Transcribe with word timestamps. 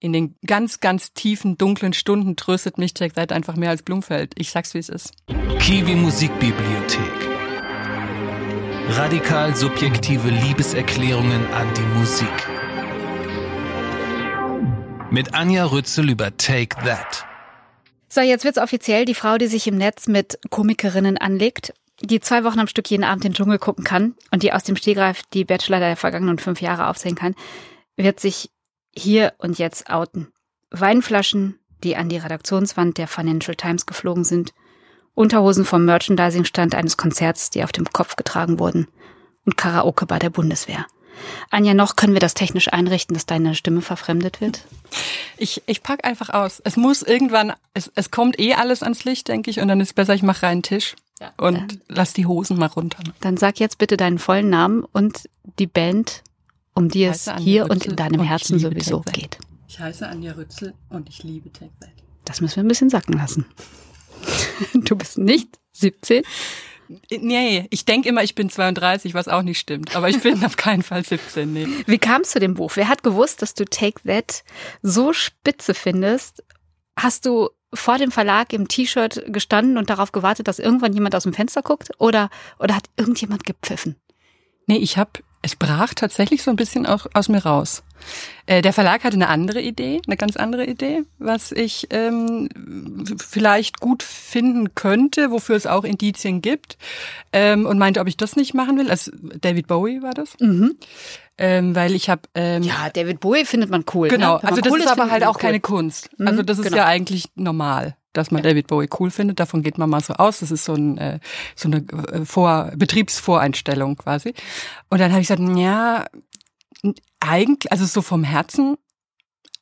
in 0.00 0.12
den 0.12 0.34
ganz, 0.46 0.80
ganz 0.80 1.12
tiefen, 1.12 1.58
dunklen 1.58 1.92
Stunden 1.92 2.34
tröstet 2.34 2.78
mich 2.78 2.92
Jack 2.98 3.12
Seit 3.14 3.32
einfach 3.32 3.54
mehr 3.54 3.70
als 3.70 3.82
Blumfeld. 3.82 4.32
Ich 4.36 4.50
sag's, 4.50 4.74
wie 4.74 4.78
es 4.78 4.88
ist. 4.88 5.12
Kiwi 5.60 5.94
Musikbibliothek. 5.94 7.28
Radikal 8.88 9.54
subjektive 9.54 10.30
Liebeserklärungen 10.30 11.46
an 11.52 11.68
die 11.74 11.98
Musik. 11.98 12.28
Mit 15.10 15.34
Anja 15.34 15.66
Rützel 15.66 16.10
über 16.10 16.36
Take 16.36 16.76
That. 16.84 17.26
So, 18.08 18.22
jetzt 18.22 18.44
wird's 18.44 18.58
offiziell. 18.58 19.04
Die 19.04 19.14
Frau, 19.14 19.38
die 19.38 19.46
sich 19.46 19.66
im 19.66 19.76
Netz 19.76 20.08
mit 20.08 20.38
Komikerinnen 20.50 21.18
anlegt, 21.18 21.74
die 22.00 22.20
zwei 22.20 22.42
Wochen 22.44 22.58
am 22.58 22.66
Stück 22.66 22.90
jeden 22.90 23.04
Abend 23.04 23.24
den 23.24 23.34
Dschungel 23.34 23.58
gucken 23.58 23.84
kann 23.84 24.14
und 24.30 24.42
die 24.42 24.52
aus 24.52 24.64
dem 24.64 24.76
Stegreif 24.76 25.22
die 25.34 25.44
Bachelor 25.44 25.78
der 25.78 25.96
vergangenen 25.96 26.38
fünf 26.38 26.62
Jahre 26.62 26.88
aufsehen 26.88 27.14
kann, 27.14 27.34
wird 27.96 28.18
sich 28.18 28.50
hier 28.92 29.32
und 29.38 29.58
jetzt 29.58 29.90
outen. 29.90 30.28
Weinflaschen, 30.70 31.58
die 31.82 31.96
an 31.96 32.08
die 32.08 32.18
Redaktionswand 32.18 32.98
der 32.98 33.08
Financial 33.08 33.56
Times 33.56 33.86
geflogen 33.86 34.24
sind, 34.24 34.52
Unterhosen 35.14 35.64
vom 35.64 35.84
Merchandising-Stand 35.84 36.74
eines 36.74 36.96
Konzerts, 36.96 37.50
die 37.50 37.64
auf 37.64 37.72
dem 37.72 37.86
Kopf 37.86 38.16
getragen 38.16 38.58
wurden, 38.58 38.86
und 39.44 39.56
Karaoke 39.56 40.06
bei 40.06 40.18
der 40.18 40.30
Bundeswehr. 40.30 40.86
Anja, 41.50 41.74
noch 41.74 41.96
können 41.96 42.12
wir 42.12 42.20
das 42.20 42.34
technisch 42.34 42.72
einrichten, 42.72 43.14
dass 43.14 43.26
deine 43.26 43.54
Stimme 43.54 43.82
verfremdet 43.82 44.40
wird? 44.40 44.64
Ich, 45.36 45.62
ich 45.66 45.82
pack 45.82 46.04
einfach 46.04 46.30
aus. 46.30 46.60
Es 46.64 46.76
muss 46.76 47.02
irgendwann, 47.02 47.52
es, 47.74 47.90
es 47.94 48.10
kommt 48.10 48.38
eh 48.38 48.54
alles 48.54 48.82
ans 48.82 49.04
Licht, 49.04 49.28
denke 49.28 49.50
ich, 49.50 49.60
und 49.60 49.68
dann 49.68 49.80
ist 49.80 49.94
besser, 49.94 50.14
ich 50.14 50.22
mache 50.22 50.44
reinen 50.44 50.62
Tisch 50.62 50.96
ja, 51.20 51.32
und 51.36 51.54
dann, 51.54 51.80
lass 51.88 52.12
die 52.12 52.26
Hosen 52.26 52.58
mal 52.58 52.66
runter. 52.66 53.02
Dann 53.20 53.36
sag 53.36 53.58
jetzt 53.60 53.78
bitte 53.78 53.96
deinen 53.96 54.18
vollen 54.18 54.48
Namen 54.48 54.84
und 54.92 55.28
die 55.58 55.66
Band, 55.66 56.22
um 56.74 56.88
die 56.88 57.04
es 57.04 57.30
hier 57.38 57.64
Rützel 57.64 57.70
und 57.70 57.86
in 57.86 57.96
deinem 57.96 58.22
Herzen 58.22 58.58
sowieso 58.58 59.00
geht. 59.00 59.38
Ich 59.68 59.78
heiße 59.78 60.06
Anja 60.06 60.32
Rützel 60.32 60.74
und 60.88 61.08
ich 61.08 61.22
liebe 61.22 61.50
TechWelt. 61.50 61.92
Das 62.24 62.40
müssen 62.40 62.56
wir 62.56 62.64
ein 62.64 62.68
bisschen 62.68 62.90
sacken 62.90 63.14
lassen. 63.14 63.46
Du 64.74 64.94
bist 64.94 65.16
nicht 65.16 65.58
17? 65.72 66.22
Nee, 67.10 67.66
ich 67.70 67.84
denke 67.84 68.08
immer, 68.08 68.22
ich 68.22 68.34
bin 68.34 68.50
32, 68.50 69.14
was 69.14 69.28
auch 69.28 69.42
nicht 69.42 69.58
stimmt. 69.58 69.94
Aber 69.94 70.08
ich 70.08 70.20
bin 70.20 70.44
auf 70.44 70.56
keinen 70.56 70.82
Fall 70.82 71.04
17, 71.04 71.52
nee. 71.52 71.66
Wie 71.86 71.98
kam 71.98 72.22
es 72.22 72.30
zu 72.30 72.40
dem 72.40 72.54
Buch? 72.54 72.72
Wer 72.74 72.88
hat 72.88 73.02
gewusst, 73.02 73.42
dass 73.42 73.54
du 73.54 73.64
Take 73.64 74.02
That 74.06 74.42
so 74.82 75.12
spitze 75.12 75.74
findest? 75.74 76.44
Hast 76.96 77.26
du 77.26 77.50
vor 77.72 77.98
dem 77.98 78.10
Verlag 78.10 78.52
im 78.52 78.66
T-Shirt 78.68 79.24
gestanden 79.28 79.78
und 79.78 79.88
darauf 79.88 80.12
gewartet, 80.12 80.48
dass 80.48 80.58
irgendwann 80.58 80.92
jemand 80.92 81.14
aus 81.14 81.22
dem 81.22 81.32
Fenster 81.32 81.62
guckt? 81.62 81.90
Oder, 81.98 82.28
oder 82.58 82.74
hat 82.74 82.90
irgendjemand 82.96 83.44
gepfiffen? 83.44 83.96
Nee, 84.66 84.78
ich 84.78 84.98
habe 84.98 85.12
es 85.42 85.56
brach 85.56 85.94
tatsächlich 85.94 86.42
so 86.42 86.50
ein 86.50 86.56
bisschen 86.56 86.86
auch 86.86 87.06
aus 87.14 87.28
mir 87.28 87.44
raus. 87.44 87.82
Äh, 88.46 88.62
der 88.62 88.72
Verlag 88.72 89.04
hatte 89.04 89.14
eine 89.14 89.28
andere 89.28 89.60
Idee, 89.60 90.00
eine 90.06 90.16
ganz 90.16 90.36
andere 90.36 90.64
Idee, 90.64 91.02
was 91.18 91.52
ich 91.52 91.86
ähm, 91.90 92.48
vielleicht 93.18 93.80
gut 93.80 94.02
finden 94.02 94.74
könnte, 94.74 95.30
wofür 95.30 95.56
es 95.56 95.66
auch 95.66 95.84
Indizien 95.84 96.42
gibt, 96.42 96.78
ähm, 97.32 97.66
und 97.66 97.78
meinte, 97.78 98.00
ob 98.00 98.08
ich 98.08 98.16
das 98.16 98.36
nicht 98.36 98.54
machen 98.54 98.78
will. 98.78 98.90
Also 98.90 99.12
David 99.40 99.66
Bowie 99.66 100.02
war 100.02 100.14
das. 100.14 100.38
Mhm. 100.40 100.76
Ähm, 101.38 101.74
weil 101.74 101.94
ich 101.94 102.10
habe 102.10 102.22
ähm, 102.34 102.62
ja 102.62 102.90
David 102.92 103.20
Bowie 103.20 103.46
findet 103.46 103.70
man 103.70 103.84
cool. 103.94 104.08
Genau, 104.08 104.34
ne? 104.34 104.44
also 104.44 104.60
das 104.60 104.70
cool 104.70 104.78
ist, 104.80 104.86
ist 104.86 104.90
aber 104.90 105.10
halt 105.10 105.24
auch 105.24 105.36
cool. 105.36 105.40
keine 105.40 105.60
Kunst. 105.60 106.10
Also 106.18 106.42
mhm, 106.42 106.46
das 106.46 106.58
ist 106.58 106.64
genau. 106.64 106.76
ja 106.78 106.86
eigentlich 106.86 107.30
normal 107.34 107.96
dass 108.12 108.30
man 108.30 108.42
ja. 108.42 108.50
David 108.50 108.66
Bowie 108.66 108.88
cool 108.98 109.10
findet. 109.10 109.40
Davon 109.40 109.62
geht 109.62 109.78
man 109.78 109.88
mal 109.88 110.02
so 110.02 110.14
aus. 110.14 110.40
Das 110.40 110.50
ist 110.50 110.64
so, 110.64 110.74
ein, 110.74 110.98
äh, 110.98 111.20
so 111.54 111.68
eine 111.68 111.78
äh, 111.78 112.24
Vor 112.24 112.72
Betriebsvoreinstellung 112.76 113.96
quasi. 113.96 114.34
Und 114.88 115.00
dann 115.00 115.12
habe 115.12 115.20
ich 115.20 115.28
gesagt, 115.28 115.42
ja, 115.56 116.06
eigentlich, 117.20 117.70
also 117.70 117.84
so 117.86 118.02
vom 118.02 118.24
Herzen 118.24 118.76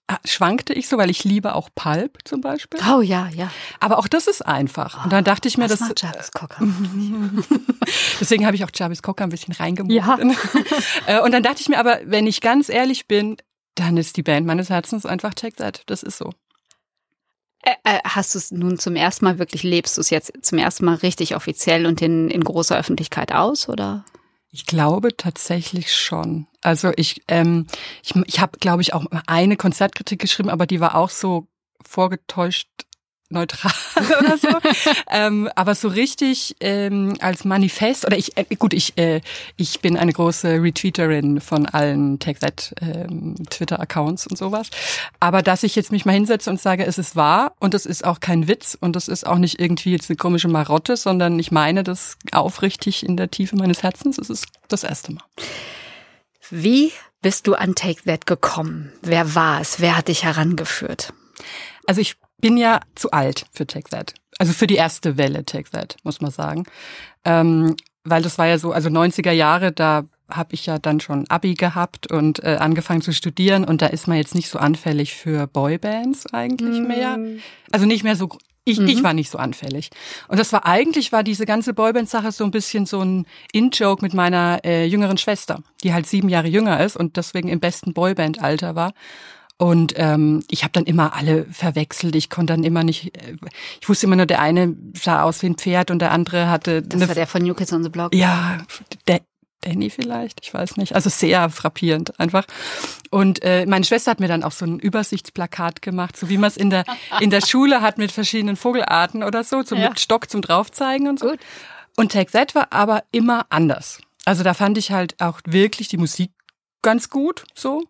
äh, 0.07 0.15
schwankte 0.25 0.73
ich 0.73 0.89
so, 0.89 0.97
weil 0.97 1.11
ich 1.11 1.25
liebe 1.25 1.55
auch 1.55 1.69
Pulp 1.75 2.19
zum 2.25 2.41
Beispiel. 2.41 2.81
Oh 2.91 3.03
ja, 3.03 3.29
ja. 3.29 3.51
Aber 3.81 3.99
auch 3.99 4.09
das 4.09 4.27
ist 4.27 4.47
einfach. 4.47 5.05
Und 5.05 5.13
dann 5.13 5.25
dachte 5.25 5.49
ich 5.49 5.59
mir, 5.59 5.69
das. 5.69 5.81
Macht 5.81 6.01
Jarvis 6.01 6.31
Cocker. 6.33 6.67
Deswegen 8.21 8.47
habe 8.47 8.57
ich 8.57 8.65
auch 8.65 8.71
Jarvis 8.75 9.03
Cocker 9.03 9.25
ein 9.25 9.31
bisschen 9.31 9.55
reingemutet. 9.55 9.97
Ja. 9.97 10.19
Äh, 11.07 11.21
und 11.21 11.33
dann 11.33 11.43
dachte 11.43 11.61
ich 11.61 11.69
mir 11.69 11.79
aber, 11.79 12.01
wenn 12.05 12.27
ich 12.27 12.41
ganz 12.41 12.69
ehrlich 12.69 13.07
bin, 13.07 13.37
dann 13.75 13.97
ist 13.97 14.17
die 14.17 14.23
Band 14.23 14.47
meines 14.47 14.69
Herzens 14.69 15.07
einfach 15.07 15.33
Take 15.33 15.57
That. 15.57 15.83
Das 15.87 16.03
ist 16.03 16.19
so. 16.19 16.33
Äh, 17.63 17.99
hast 18.05 18.35
du 18.35 18.39
es 18.39 18.51
nun 18.51 18.79
zum 18.79 18.97
ersten 18.97 19.25
Mal 19.25 19.39
wirklich, 19.39 19.63
lebst 19.63 19.97
du 19.97 20.01
es 20.01 20.11
jetzt 20.11 20.33
zum 20.43 20.59
ersten 20.59 20.85
Mal 20.85 20.95
richtig 20.97 21.35
offiziell 21.35 21.87
und 21.87 22.01
in, 22.01 22.29
in 22.29 22.45
großer 22.45 22.79
Öffentlichkeit 22.79 23.33
aus, 23.33 23.69
oder? 23.69 24.05
Ich 24.51 24.67
glaube 24.67 25.17
tatsächlich 25.17 25.95
schon. 25.95 26.47
Also 26.63 26.93
ich, 26.97 27.23
ähm, 27.29 27.67
ich, 28.03 28.15
ich 28.27 28.41
habe, 28.41 28.59
glaube 28.59 28.83
ich, 28.83 28.95
auch 28.95 29.05
eine 29.27 29.57
Konzertkritik 29.57 30.21
geschrieben, 30.21 30.51
aber 30.51 30.67
die 30.67 30.81
war 30.81 30.95
auch 30.95 31.11
so 31.11 31.47
vorgetäuscht 31.85 32.69
neutral 33.31 33.73
oder 34.21 34.39
so. 34.39 34.49
ähm, 35.11 35.49
aber 35.55 35.75
so 35.75 35.89
richtig 35.89 36.57
ähm, 36.61 37.17
als 37.21 37.45
Manifest 37.45 38.07
oder 38.07 38.17
ich 38.17 38.37
äh, 38.37 38.45
gut, 38.57 38.73
ich 38.73 38.97
äh, 38.97 39.21
ich 39.57 39.81
bin 39.81 39.97
eine 39.97 40.13
große 40.13 40.63
Retweeterin 40.63 41.41
von 41.41 41.67
allen 41.67 42.19
TechZ 42.19 42.75
ähm, 42.81 43.35
Twitter 43.51 43.81
Accounts 43.81 44.27
und 44.27 44.37
sowas. 44.37 44.71
Aber 45.21 45.43
dass 45.43 45.63
ich 45.63 45.77
jetzt 45.77 45.93
mich 45.93 46.05
mal 46.05 46.13
hinsetze 46.13 46.51
und 46.51 46.61
sage, 46.61 46.87
es 46.87 46.99
ist 46.99 47.17
wahr 47.17 47.53
und 47.61 47.75
es 47.75 47.87
ist 47.87 48.05
auch 48.05 48.21
kein 48.21 48.49
Witz 48.49 48.77
und 48.81 48.97
es 48.97 49.09
ist 49.09 49.27
auch 49.27 49.39
nicht 49.39 49.61
irgendwie 49.61 49.93
jetzt 49.93 50.11
eine 50.11 50.17
komische 50.17 50.49
Marotte, 50.49 50.97
sondern 50.97 51.39
ich 51.39 51.51
meine 51.51 51.85
das 51.85 52.17
aufrichtig 52.33 53.05
in 53.05 53.17
der 53.17 53.31
Tiefe 53.31 53.57
meines 53.57 53.83
Herzens. 53.83 54.19
Es 54.19 54.31
ist 54.31 54.47
das 54.69 54.85
erste 54.85 55.13
Mal. 55.13 55.25
Wie 56.51 56.93
bist 57.21 57.47
du 57.47 57.55
an 57.55 57.75
Take 57.75 58.05
That 58.05 58.27
gekommen? 58.27 58.93
Wer 59.03 59.35
war 59.35 59.61
es? 59.61 59.81
Wer 59.81 59.97
hat 59.97 60.09
dich 60.09 60.25
herangeführt? 60.25 61.13
Also 61.87 62.01
ich 62.01 62.17
bin 62.41 62.57
ja 62.57 62.81
zu 62.95 63.11
alt 63.11 63.47
für 63.53 63.67
TechZ. 63.67 64.15
Also 64.39 64.53
für 64.53 64.67
die 64.67 64.77
erste 64.77 65.17
Welle 65.17 65.45
TechZ, 65.45 65.97
muss 66.05 66.21
man 66.21 66.31
sagen. 66.31 66.65
Ähm, 67.25 67.77
weil 68.05 68.23
das 68.23 68.39
war 68.39 68.47
ja 68.47 68.59
so, 68.59 68.73
also 68.73 68.89
90er 68.89 69.33
Jahre, 69.33 69.73
da 69.73 70.05
habe 70.31 70.55
ich 70.55 70.67
ja 70.67 70.79
dann 70.79 71.01
schon 71.01 71.29
Abi 71.29 71.55
gehabt 71.55 72.11
und 72.11 72.43
äh, 72.45 72.57
angefangen 72.61 73.01
zu 73.01 73.13
studieren 73.13 73.65
und 73.65 73.81
da 73.81 73.87
ist 73.87 74.07
man 74.09 74.19
jetzt 74.19 74.35
nicht 74.35 74.51
so 74.51 74.59
anfällig 74.59 75.15
für 75.15 75.47
Boybands 75.47 76.33
eigentlich 76.33 76.81
mhm. 76.81 76.87
mehr. 76.87 77.19
Also 77.73 77.87
nicht 77.87 78.05
mehr 78.05 78.17
so 78.17 78.29
ich, 78.69 78.79
mhm. 78.79 78.89
ich 78.89 79.03
war 79.03 79.15
nicht 79.15 79.31
so 79.31 79.39
anfällig. 79.39 79.89
Und 80.29 80.39
das 80.39 80.53
war 80.53 80.67
eigentlich, 80.67 81.11
war 81.11 81.23
diese 81.23 81.47
ganze 81.47 81.73
Boyband-Sache 81.73 82.33
so 82.33 82.45
ein 82.45 82.51
bisschen 82.51 82.85
so 82.85 83.01
ein 83.01 83.27
In-Joke 83.53 84.03
mit 84.03 84.13
meiner 84.13 84.61
äh, 84.63 84.85
jüngeren 84.85 85.17
Schwester, 85.17 85.63
die 85.83 85.95
halt 85.95 86.07
sieben 86.07 86.29
Jahre 86.29 86.49
jünger 86.49 86.85
ist 86.85 86.97
und 86.97 87.17
deswegen 87.17 87.49
im 87.49 87.61
besten 87.61 87.95
Boyband-Alter 87.95 88.75
war. 88.75 88.93
Und 89.59 89.95
ähm, 89.97 90.45
ich 90.49 90.63
habe 90.63 90.73
dann 90.73 90.85
immer 90.85 91.15
alle 91.15 91.45
verwechselt. 91.47 92.15
Ich 92.15 92.31
konnte 92.31 92.53
dann 92.53 92.63
immer 92.63 92.85
nicht, 92.85 93.17
äh, 93.17 93.37
ich 93.81 93.89
wusste 93.89 94.07
immer 94.07 94.15
nur, 94.15 94.27
der 94.27 94.41
eine 94.41 94.77
sah 94.97 95.25
aus 95.25 95.43
wie 95.43 95.47
ein 95.47 95.57
Pferd 95.57 95.91
und 95.91 95.99
der 95.99 96.13
andere 96.13 96.49
hatte. 96.49 96.81
Das 96.81 97.09
war 97.09 97.15
der 97.15 97.27
von 97.27 97.43
New 97.43 97.55
Kids 97.55 97.73
on 97.73 97.83
the 97.83 97.89
Block. 97.89 98.15
Ja, 98.15 98.59
der, 99.09 99.21
Danny 99.63 99.91
vielleicht, 99.91 100.41
ich 100.43 100.55
weiß 100.55 100.77
nicht. 100.77 100.95
Also 100.95 101.11
sehr 101.11 101.51
frappierend 101.51 102.21
einfach. 102.21 102.45
Und 103.11 103.43
äh, 103.43 103.67
meine 103.67 103.85
Schwester 103.85 104.13
hat 104.13 104.21
mir 104.21 104.29
dann 104.29 104.45
auch 104.45 104.53
so 104.53 104.65
ein 104.65 104.79
Übersichtsplakat 104.79 105.83
gemacht, 105.83 106.17
so 106.17 106.29
wie 106.29 106.39
man 106.39 106.49
es 106.49 106.57
in 106.57 106.71
der 106.71 106.85
in 107.21 107.31
der 107.31 107.45
Schule 107.45 107.83
hat 107.83 107.99
mit 107.99 108.13
verschiedenen 108.13 108.55
Vogelarten 108.55 109.25
oder 109.25 109.43
so, 109.43 109.65
so 109.65 109.75
ja. 109.75 109.91
Stock 109.97 110.31
zum 110.31 110.41
draufzeigen 110.41 111.09
und 111.09 111.19
so. 111.19 111.31
Gut. 111.31 111.41
Und 111.97 112.13
Take 112.13 112.31
That 112.31 112.55
war 112.55 112.69
aber 112.71 113.03
immer 113.11 113.47
anders. 113.49 114.01
Also 114.25 114.45
da 114.45 114.55
fand 114.55 114.79
ich 114.79 114.93
halt 114.93 115.21
auch 115.21 115.41
wirklich 115.45 115.89
die 115.89 115.97
Musik 115.97 116.31
ganz 116.81 117.11
gut 117.11 117.45
so 117.55 117.83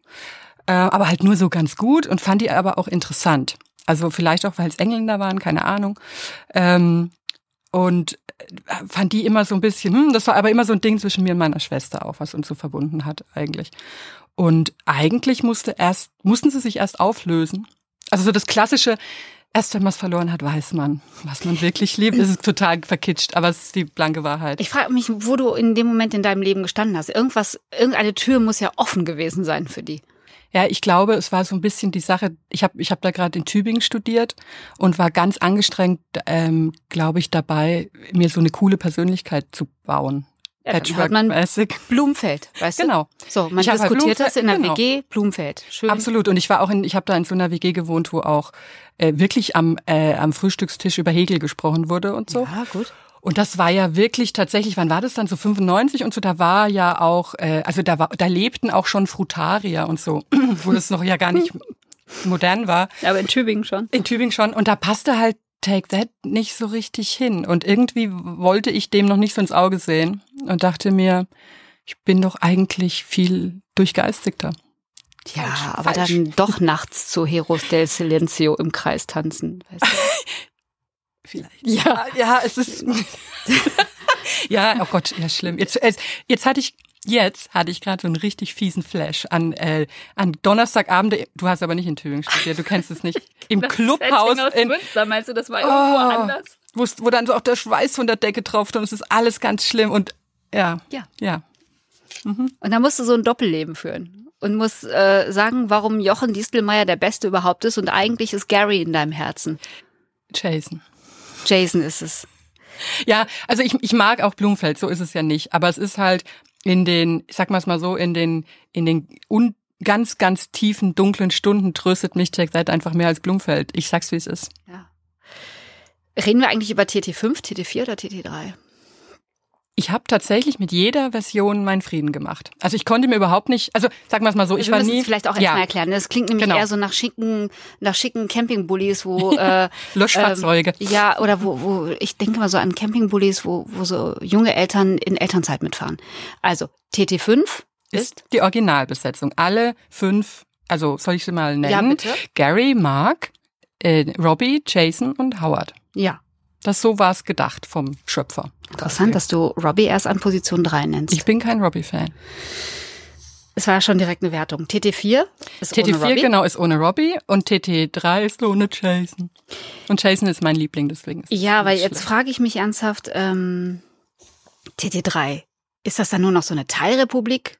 äh, 0.68 0.72
aber 0.72 1.08
halt 1.08 1.24
nur 1.24 1.34
so 1.34 1.48
ganz 1.48 1.76
gut 1.76 2.06
und 2.06 2.20
fand 2.20 2.42
die 2.42 2.50
aber 2.50 2.76
auch 2.78 2.88
interessant. 2.88 3.56
Also 3.86 4.10
vielleicht 4.10 4.44
auch, 4.44 4.52
weil 4.56 4.68
es 4.68 4.76
Engländer 4.76 5.18
waren, 5.18 5.38
keine 5.38 5.64
Ahnung. 5.64 5.98
Ähm, 6.54 7.10
und 7.72 8.18
äh, 8.38 8.86
fand 8.86 9.14
die 9.14 9.24
immer 9.24 9.46
so 9.46 9.54
ein 9.54 9.62
bisschen, 9.62 9.94
hm, 9.94 10.12
das 10.12 10.26
war 10.26 10.36
aber 10.36 10.50
immer 10.50 10.66
so 10.66 10.74
ein 10.74 10.82
Ding 10.82 10.98
zwischen 10.98 11.24
mir 11.24 11.32
und 11.32 11.38
meiner 11.38 11.58
Schwester 11.58 12.04
auch, 12.04 12.16
was 12.18 12.34
uns 12.34 12.46
so 12.46 12.54
verbunden 12.54 13.06
hat 13.06 13.24
eigentlich. 13.34 13.70
Und 14.34 14.74
eigentlich 14.84 15.42
musste 15.42 15.74
erst, 15.78 16.10
mussten 16.22 16.50
sie 16.50 16.60
sich 16.60 16.76
erst 16.76 17.00
auflösen. 17.00 17.66
Also 18.10 18.24
so 18.24 18.30
das 18.30 18.46
klassische, 18.46 18.98
erst 19.54 19.72
wenn 19.72 19.82
man 19.82 19.90
es 19.90 19.96
verloren 19.96 20.30
hat, 20.30 20.42
weiß 20.42 20.74
man, 20.74 21.00
was 21.24 21.46
man 21.46 21.62
wirklich 21.62 21.96
liebt. 21.96 22.18
Es 22.18 22.28
ist 22.28 22.44
total 22.44 22.82
verkitscht, 22.82 23.36
aber 23.36 23.48
es 23.48 23.64
ist 23.64 23.74
die 23.74 23.84
blanke 23.84 24.22
Wahrheit. 24.22 24.60
Ich 24.60 24.68
frage 24.68 24.92
mich, 24.92 25.06
wo 25.08 25.36
du 25.36 25.54
in 25.54 25.74
dem 25.74 25.86
Moment 25.86 26.12
in 26.12 26.22
deinem 26.22 26.42
Leben 26.42 26.62
gestanden 26.62 26.98
hast. 26.98 27.08
Irgendwas, 27.08 27.58
irgendeine 27.72 28.12
Tür 28.12 28.38
muss 28.38 28.60
ja 28.60 28.70
offen 28.76 29.06
gewesen 29.06 29.44
sein 29.44 29.66
für 29.66 29.82
die. 29.82 30.02
Ja, 30.50 30.66
ich 30.66 30.80
glaube, 30.80 31.14
es 31.14 31.30
war 31.30 31.44
so 31.44 31.54
ein 31.54 31.60
bisschen 31.60 31.92
die 31.92 32.00
Sache, 32.00 32.36
ich 32.48 32.64
habe 32.64 32.80
ich 32.80 32.90
hab 32.90 33.02
da 33.02 33.10
gerade 33.10 33.38
in 33.38 33.44
Tübingen 33.44 33.82
studiert 33.82 34.34
und 34.78 34.98
war 34.98 35.10
ganz 35.10 35.36
angestrengt, 35.36 36.00
ähm, 36.26 36.72
glaube 36.88 37.18
ich, 37.18 37.30
dabei, 37.30 37.90
mir 38.12 38.30
so 38.30 38.40
eine 38.40 38.50
coole 38.50 38.78
Persönlichkeit 38.78 39.48
zu 39.52 39.68
bauen. 39.84 40.26
Ja, 40.64 40.74
Patchwork 40.74 41.10
man 41.10 41.32
Blumfeld, 41.88 42.50
weißt 42.60 42.80
genau. 42.80 43.04
du? 43.04 43.08
Genau. 43.18 43.30
So, 43.30 43.48
man 43.48 43.60
ich 43.60 43.70
halt 43.70 43.80
diskutiert 43.80 44.20
das 44.20 44.36
in 44.36 44.46
der 44.46 44.56
genau. 44.56 44.76
WG, 44.76 45.02
Blumfeld. 45.08 45.64
Schön. 45.70 45.88
Absolut. 45.88 46.28
Und 46.28 46.36
ich 46.36 46.50
war 46.50 46.60
auch 46.60 46.68
in, 46.68 46.84
ich 46.84 46.94
habe 46.94 47.06
da 47.06 47.16
in 47.16 47.24
so 47.24 47.34
einer 47.34 47.50
WG 47.50 47.72
gewohnt, 47.72 48.12
wo 48.12 48.20
auch 48.20 48.52
äh, 48.98 49.14
wirklich 49.16 49.56
am, 49.56 49.78
äh, 49.86 50.14
am 50.14 50.34
Frühstückstisch 50.34 50.98
über 50.98 51.10
Hegel 51.10 51.38
gesprochen 51.38 51.88
wurde 51.88 52.14
und 52.14 52.28
so. 52.28 52.44
Ja, 52.44 52.66
gut. 52.70 52.92
Und 53.28 53.36
das 53.36 53.58
war 53.58 53.68
ja 53.68 53.94
wirklich 53.94 54.32
tatsächlich, 54.32 54.78
wann 54.78 54.88
war 54.88 55.02
das 55.02 55.12
dann 55.12 55.26
so 55.26 55.36
95 55.36 56.02
und 56.02 56.14
so, 56.14 56.20
da 56.22 56.38
war 56.38 56.66
ja 56.66 56.98
auch, 56.98 57.34
äh, 57.34 57.62
also 57.66 57.82
da 57.82 57.98
war, 57.98 58.08
da 58.16 58.24
lebten 58.24 58.70
auch 58.70 58.86
schon 58.86 59.06
Frutarier 59.06 59.86
und 59.86 60.00
so, 60.00 60.24
wo 60.64 60.72
das 60.72 60.88
noch 60.88 61.04
ja 61.04 61.18
gar 61.18 61.32
nicht 61.32 61.52
modern 62.24 62.68
war. 62.68 62.88
Aber 63.02 63.20
in 63.20 63.26
Tübingen 63.26 63.64
schon. 63.64 63.86
In 63.90 64.02
Tübingen 64.02 64.32
schon. 64.32 64.54
Und 64.54 64.66
da 64.66 64.76
passte 64.76 65.18
halt 65.18 65.36
Take 65.60 65.88
That 65.88 66.08
nicht 66.24 66.54
so 66.54 66.64
richtig 66.64 67.10
hin. 67.10 67.44
Und 67.44 67.64
irgendwie 67.64 68.08
wollte 68.10 68.70
ich 68.70 68.88
dem 68.88 69.04
noch 69.04 69.18
nicht 69.18 69.34
so 69.34 69.42
ins 69.42 69.52
Auge 69.52 69.78
sehen 69.78 70.22
und 70.46 70.62
dachte 70.62 70.90
mir, 70.90 71.26
ich 71.84 71.98
bin 71.98 72.22
doch 72.22 72.36
eigentlich 72.36 73.04
viel 73.04 73.60
durchgeistigter. 73.74 74.52
Ja, 75.34 75.42
Falsch, 75.42 75.60
aber 75.74 75.94
falsch. 75.94 76.08
dann 76.14 76.32
doch 76.34 76.60
nachts 76.60 77.10
zu 77.10 77.26
Heros 77.26 77.68
del 77.68 77.86
Silencio 77.86 78.56
im 78.56 78.72
Kreis 78.72 79.06
tanzen. 79.06 79.62
Weißt 79.70 79.82
du? 79.82 79.88
Vielleicht. 81.28 81.50
Ja. 81.66 82.06
ja, 82.16 82.40
es 82.44 82.56
ist. 82.58 82.84
ja, 84.48 84.76
oh 84.80 84.86
Gott, 84.90 85.14
ja, 85.18 85.28
schlimm. 85.28 85.58
Jetzt, 85.58 85.78
jetzt, 85.82 86.00
jetzt 86.26 86.46
hatte 86.46 86.60
ich. 86.60 86.74
Jetzt 87.04 87.54
hatte 87.54 87.70
ich 87.70 87.80
gerade 87.80 88.02
so 88.02 88.08
einen 88.08 88.16
richtig 88.16 88.54
fiesen 88.54 88.82
Flash 88.82 89.24
an, 89.30 89.52
äh, 89.52 89.86
an 90.16 90.32
Donnerstagabende. 90.42 91.28
Du 91.36 91.46
hast 91.48 91.62
aber 91.62 91.76
nicht 91.76 91.86
in 91.86 91.94
Tübingen 91.94 92.24
studiert, 92.24 92.58
du 92.58 92.64
kennst 92.64 92.90
es 92.90 93.04
nicht. 93.04 93.22
Im 93.48 93.60
Clubhaus 93.60 94.36
in, 94.54 94.66
Münster, 94.68 95.06
meinst 95.06 95.28
du, 95.28 95.32
das 95.32 95.48
war 95.48 95.62
Oh. 95.64 96.28
wo, 96.74 96.84
wo 96.98 97.10
dann 97.10 97.24
so 97.24 97.34
auch 97.34 97.40
der 97.40 97.54
Schweiß 97.54 97.94
von 97.94 98.08
der 98.08 98.16
Decke 98.16 98.42
drauf 98.42 98.74
und 98.74 98.82
es 98.82 98.92
ist 98.92 99.10
alles 99.12 99.38
ganz 99.38 99.64
schlimm 99.64 99.92
und 99.92 100.12
ja, 100.52 100.80
Ja. 100.90 101.04
ja. 101.20 101.42
Und 102.24 102.50
dann 102.62 102.82
musst 102.82 102.98
du 102.98 103.04
so 103.04 103.14
ein 103.14 103.22
Doppelleben 103.22 103.76
führen 103.76 104.28
und 104.40 104.56
musst 104.56 104.82
äh, 104.84 105.30
sagen, 105.30 105.70
warum 105.70 106.00
Jochen 106.00 106.32
Distelmeier 106.32 106.84
der 106.84 106.96
Beste 106.96 107.28
überhaupt 107.28 107.64
ist 107.64 107.78
und 107.78 107.88
eigentlich 107.88 108.32
ist 108.34 108.48
Gary 108.48 108.82
in 108.82 108.92
deinem 108.92 109.12
Herzen. 109.12 109.60
Jason. 110.34 110.82
Jason 111.48 111.82
ist 111.82 112.02
es. 112.02 112.26
Ja, 113.06 113.26
also 113.48 113.62
ich, 113.62 113.74
ich 113.82 113.92
mag 113.92 114.20
auch 114.20 114.34
Blumfeld, 114.34 114.78
so 114.78 114.88
ist 114.88 115.00
es 115.00 115.12
ja 115.12 115.22
nicht. 115.22 115.52
Aber 115.52 115.68
es 115.68 115.78
ist 115.78 115.98
halt 115.98 116.24
in 116.64 116.84
den, 116.84 117.24
ich 117.26 117.36
sag 117.36 117.50
mal's 117.50 117.66
mal 117.66 117.80
so, 117.80 117.96
in 117.96 118.14
den, 118.14 118.44
in 118.72 118.86
den 118.86 119.08
un, 119.28 119.54
ganz, 119.82 120.18
ganz 120.18 120.50
tiefen, 120.50 120.94
dunklen 120.94 121.30
Stunden 121.30 121.74
tröstet 121.74 122.16
mich 122.16 122.30
Jack 122.34 122.50
Seit 122.52 122.70
einfach 122.70 122.94
mehr 122.94 123.08
als 123.08 123.20
Blumfeld. 123.20 123.70
Ich 123.76 123.88
sag's, 123.88 124.12
wie 124.12 124.16
es 124.16 124.26
ist. 124.26 124.50
Ja. 124.66 124.90
Reden 126.16 126.40
wir 126.40 126.48
eigentlich 126.48 126.70
über 126.70 126.82
TT5, 126.82 127.44
TT4 127.44 127.82
oder 127.82 127.94
TT3? 127.94 128.54
Ich 129.78 129.90
habe 129.90 130.02
tatsächlich 130.08 130.58
mit 130.58 130.72
jeder 130.72 131.12
Version 131.12 131.62
meinen 131.64 131.82
Frieden 131.82 132.10
gemacht. 132.10 132.50
Also 132.60 132.74
ich 132.74 132.84
konnte 132.84 133.06
mir 133.06 133.14
überhaupt 133.14 133.48
nicht, 133.48 133.70
also 133.74 133.86
sag 134.08 134.22
mal's 134.22 134.34
mal 134.34 134.48
so, 134.48 134.58
ich 134.58 134.66
wir 134.66 134.72
war 134.72 134.78
müssen 134.80 134.90
nie. 134.90 134.98
es 134.98 135.04
vielleicht 135.06 135.28
auch 135.28 135.36
ja, 135.36 135.42
erstmal 135.42 135.60
erklären. 135.60 135.90
Das 135.92 136.08
klingt 136.08 136.28
nämlich 136.30 136.44
Genau. 136.46 136.58
eher 136.58 136.66
so 136.66 136.74
nach 136.74 136.92
schicken, 136.92 137.48
nach 137.78 137.94
schicken 137.94 138.26
Campingbullis, 138.26 139.06
wo 139.06 139.30
äh, 139.38 139.68
Löschfahrzeuge. 139.94 140.72
Ähm, 140.80 140.88
ja, 140.90 141.18
oder 141.20 141.42
wo, 141.42 141.60
wo 141.60 141.86
ich 142.00 142.16
denke 142.16 142.40
mal 142.40 142.48
so 142.48 142.58
an 142.58 142.74
Campingbullis, 142.74 143.44
wo, 143.44 143.66
wo 143.68 143.84
so 143.84 144.16
junge 144.20 144.52
Eltern 144.54 144.98
in 144.98 145.16
Elternzeit 145.16 145.62
mitfahren. 145.62 145.98
Also 146.42 146.66
TT5 146.96 147.44
ist 147.92 148.24
die 148.32 148.42
Originalbesetzung. 148.42 149.32
Alle 149.36 149.76
fünf, 149.90 150.42
also 150.66 150.96
soll 150.98 151.14
ich 151.14 151.24
sie 151.24 151.30
mal 151.30 151.56
nennen? 151.56 151.70
Ja, 151.72 151.82
bitte. 151.82 152.08
Gary, 152.34 152.74
Mark, 152.74 153.30
äh, 153.78 154.10
Robbie, 154.20 154.60
Jason 154.66 155.12
und 155.12 155.40
Howard. 155.40 155.72
ja. 155.94 156.18
Das 156.62 156.80
so 156.80 156.98
war's 156.98 157.24
gedacht 157.24 157.66
vom 157.66 157.92
Schöpfer. 158.04 158.50
Interessant, 158.70 159.14
dass 159.14 159.28
du 159.28 159.46
Robbie 159.48 159.84
erst 159.84 160.06
an 160.06 160.18
Position 160.20 160.64
3 160.64 160.86
nennst. 160.86 161.14
Ich 161.14 161.24
bin 161.24 161.38
kein 161.40 161.62
Robbie-Fan. 161.62 162.10
es 163.54 163.66
war 163.66 163.74
ja 163.74 163.80
schon 163.80 163.98
direkt 163.98 164.22
eine 164.22 164.32
Wertung. 164.32 164.66
TT4 164.66 165.24
ist 165.60 165.76
ohne 165.78 165.86
TT4 165.86 166.02
Robbie. 166.08 166.20
genau 166.20 166.44
ist 166.44 166.56
ohne 166.58 166.76
Robbie 166.78 167.16
und 167.26 167.48
TT3 167.48 168.24
ist 168.24 168.42
ohne 168.42 168.68
Jason. 168.70 169.30
Und 169.88 170.02
Jason 170.02 170.28
ist 170.28 170.42
mein 170.42 170.56
Liebling, 170.56 170.88
deswegen 170.88 171.22
ist 171.22 171.32
Ja, 171.32 171.60
es 171.60 171.66
weil 171.66 171.78
jetzt 171.78 172.02
frage 172.02 172.30
ich 172.30 172.40
mich 172.40 172.56
ernsthaft, 172.56 173.10
ähm, 173.14 173.82
TT3, 174.78 175.42
ist 175.84 175.98
das 175.98 176.10
dann 176.10 176.20
nur 176.22 176.32
noch 176.32 176.42
so 176.42 176.54
eine 176.54 176.66
Teilrepublik? 176.66 177.58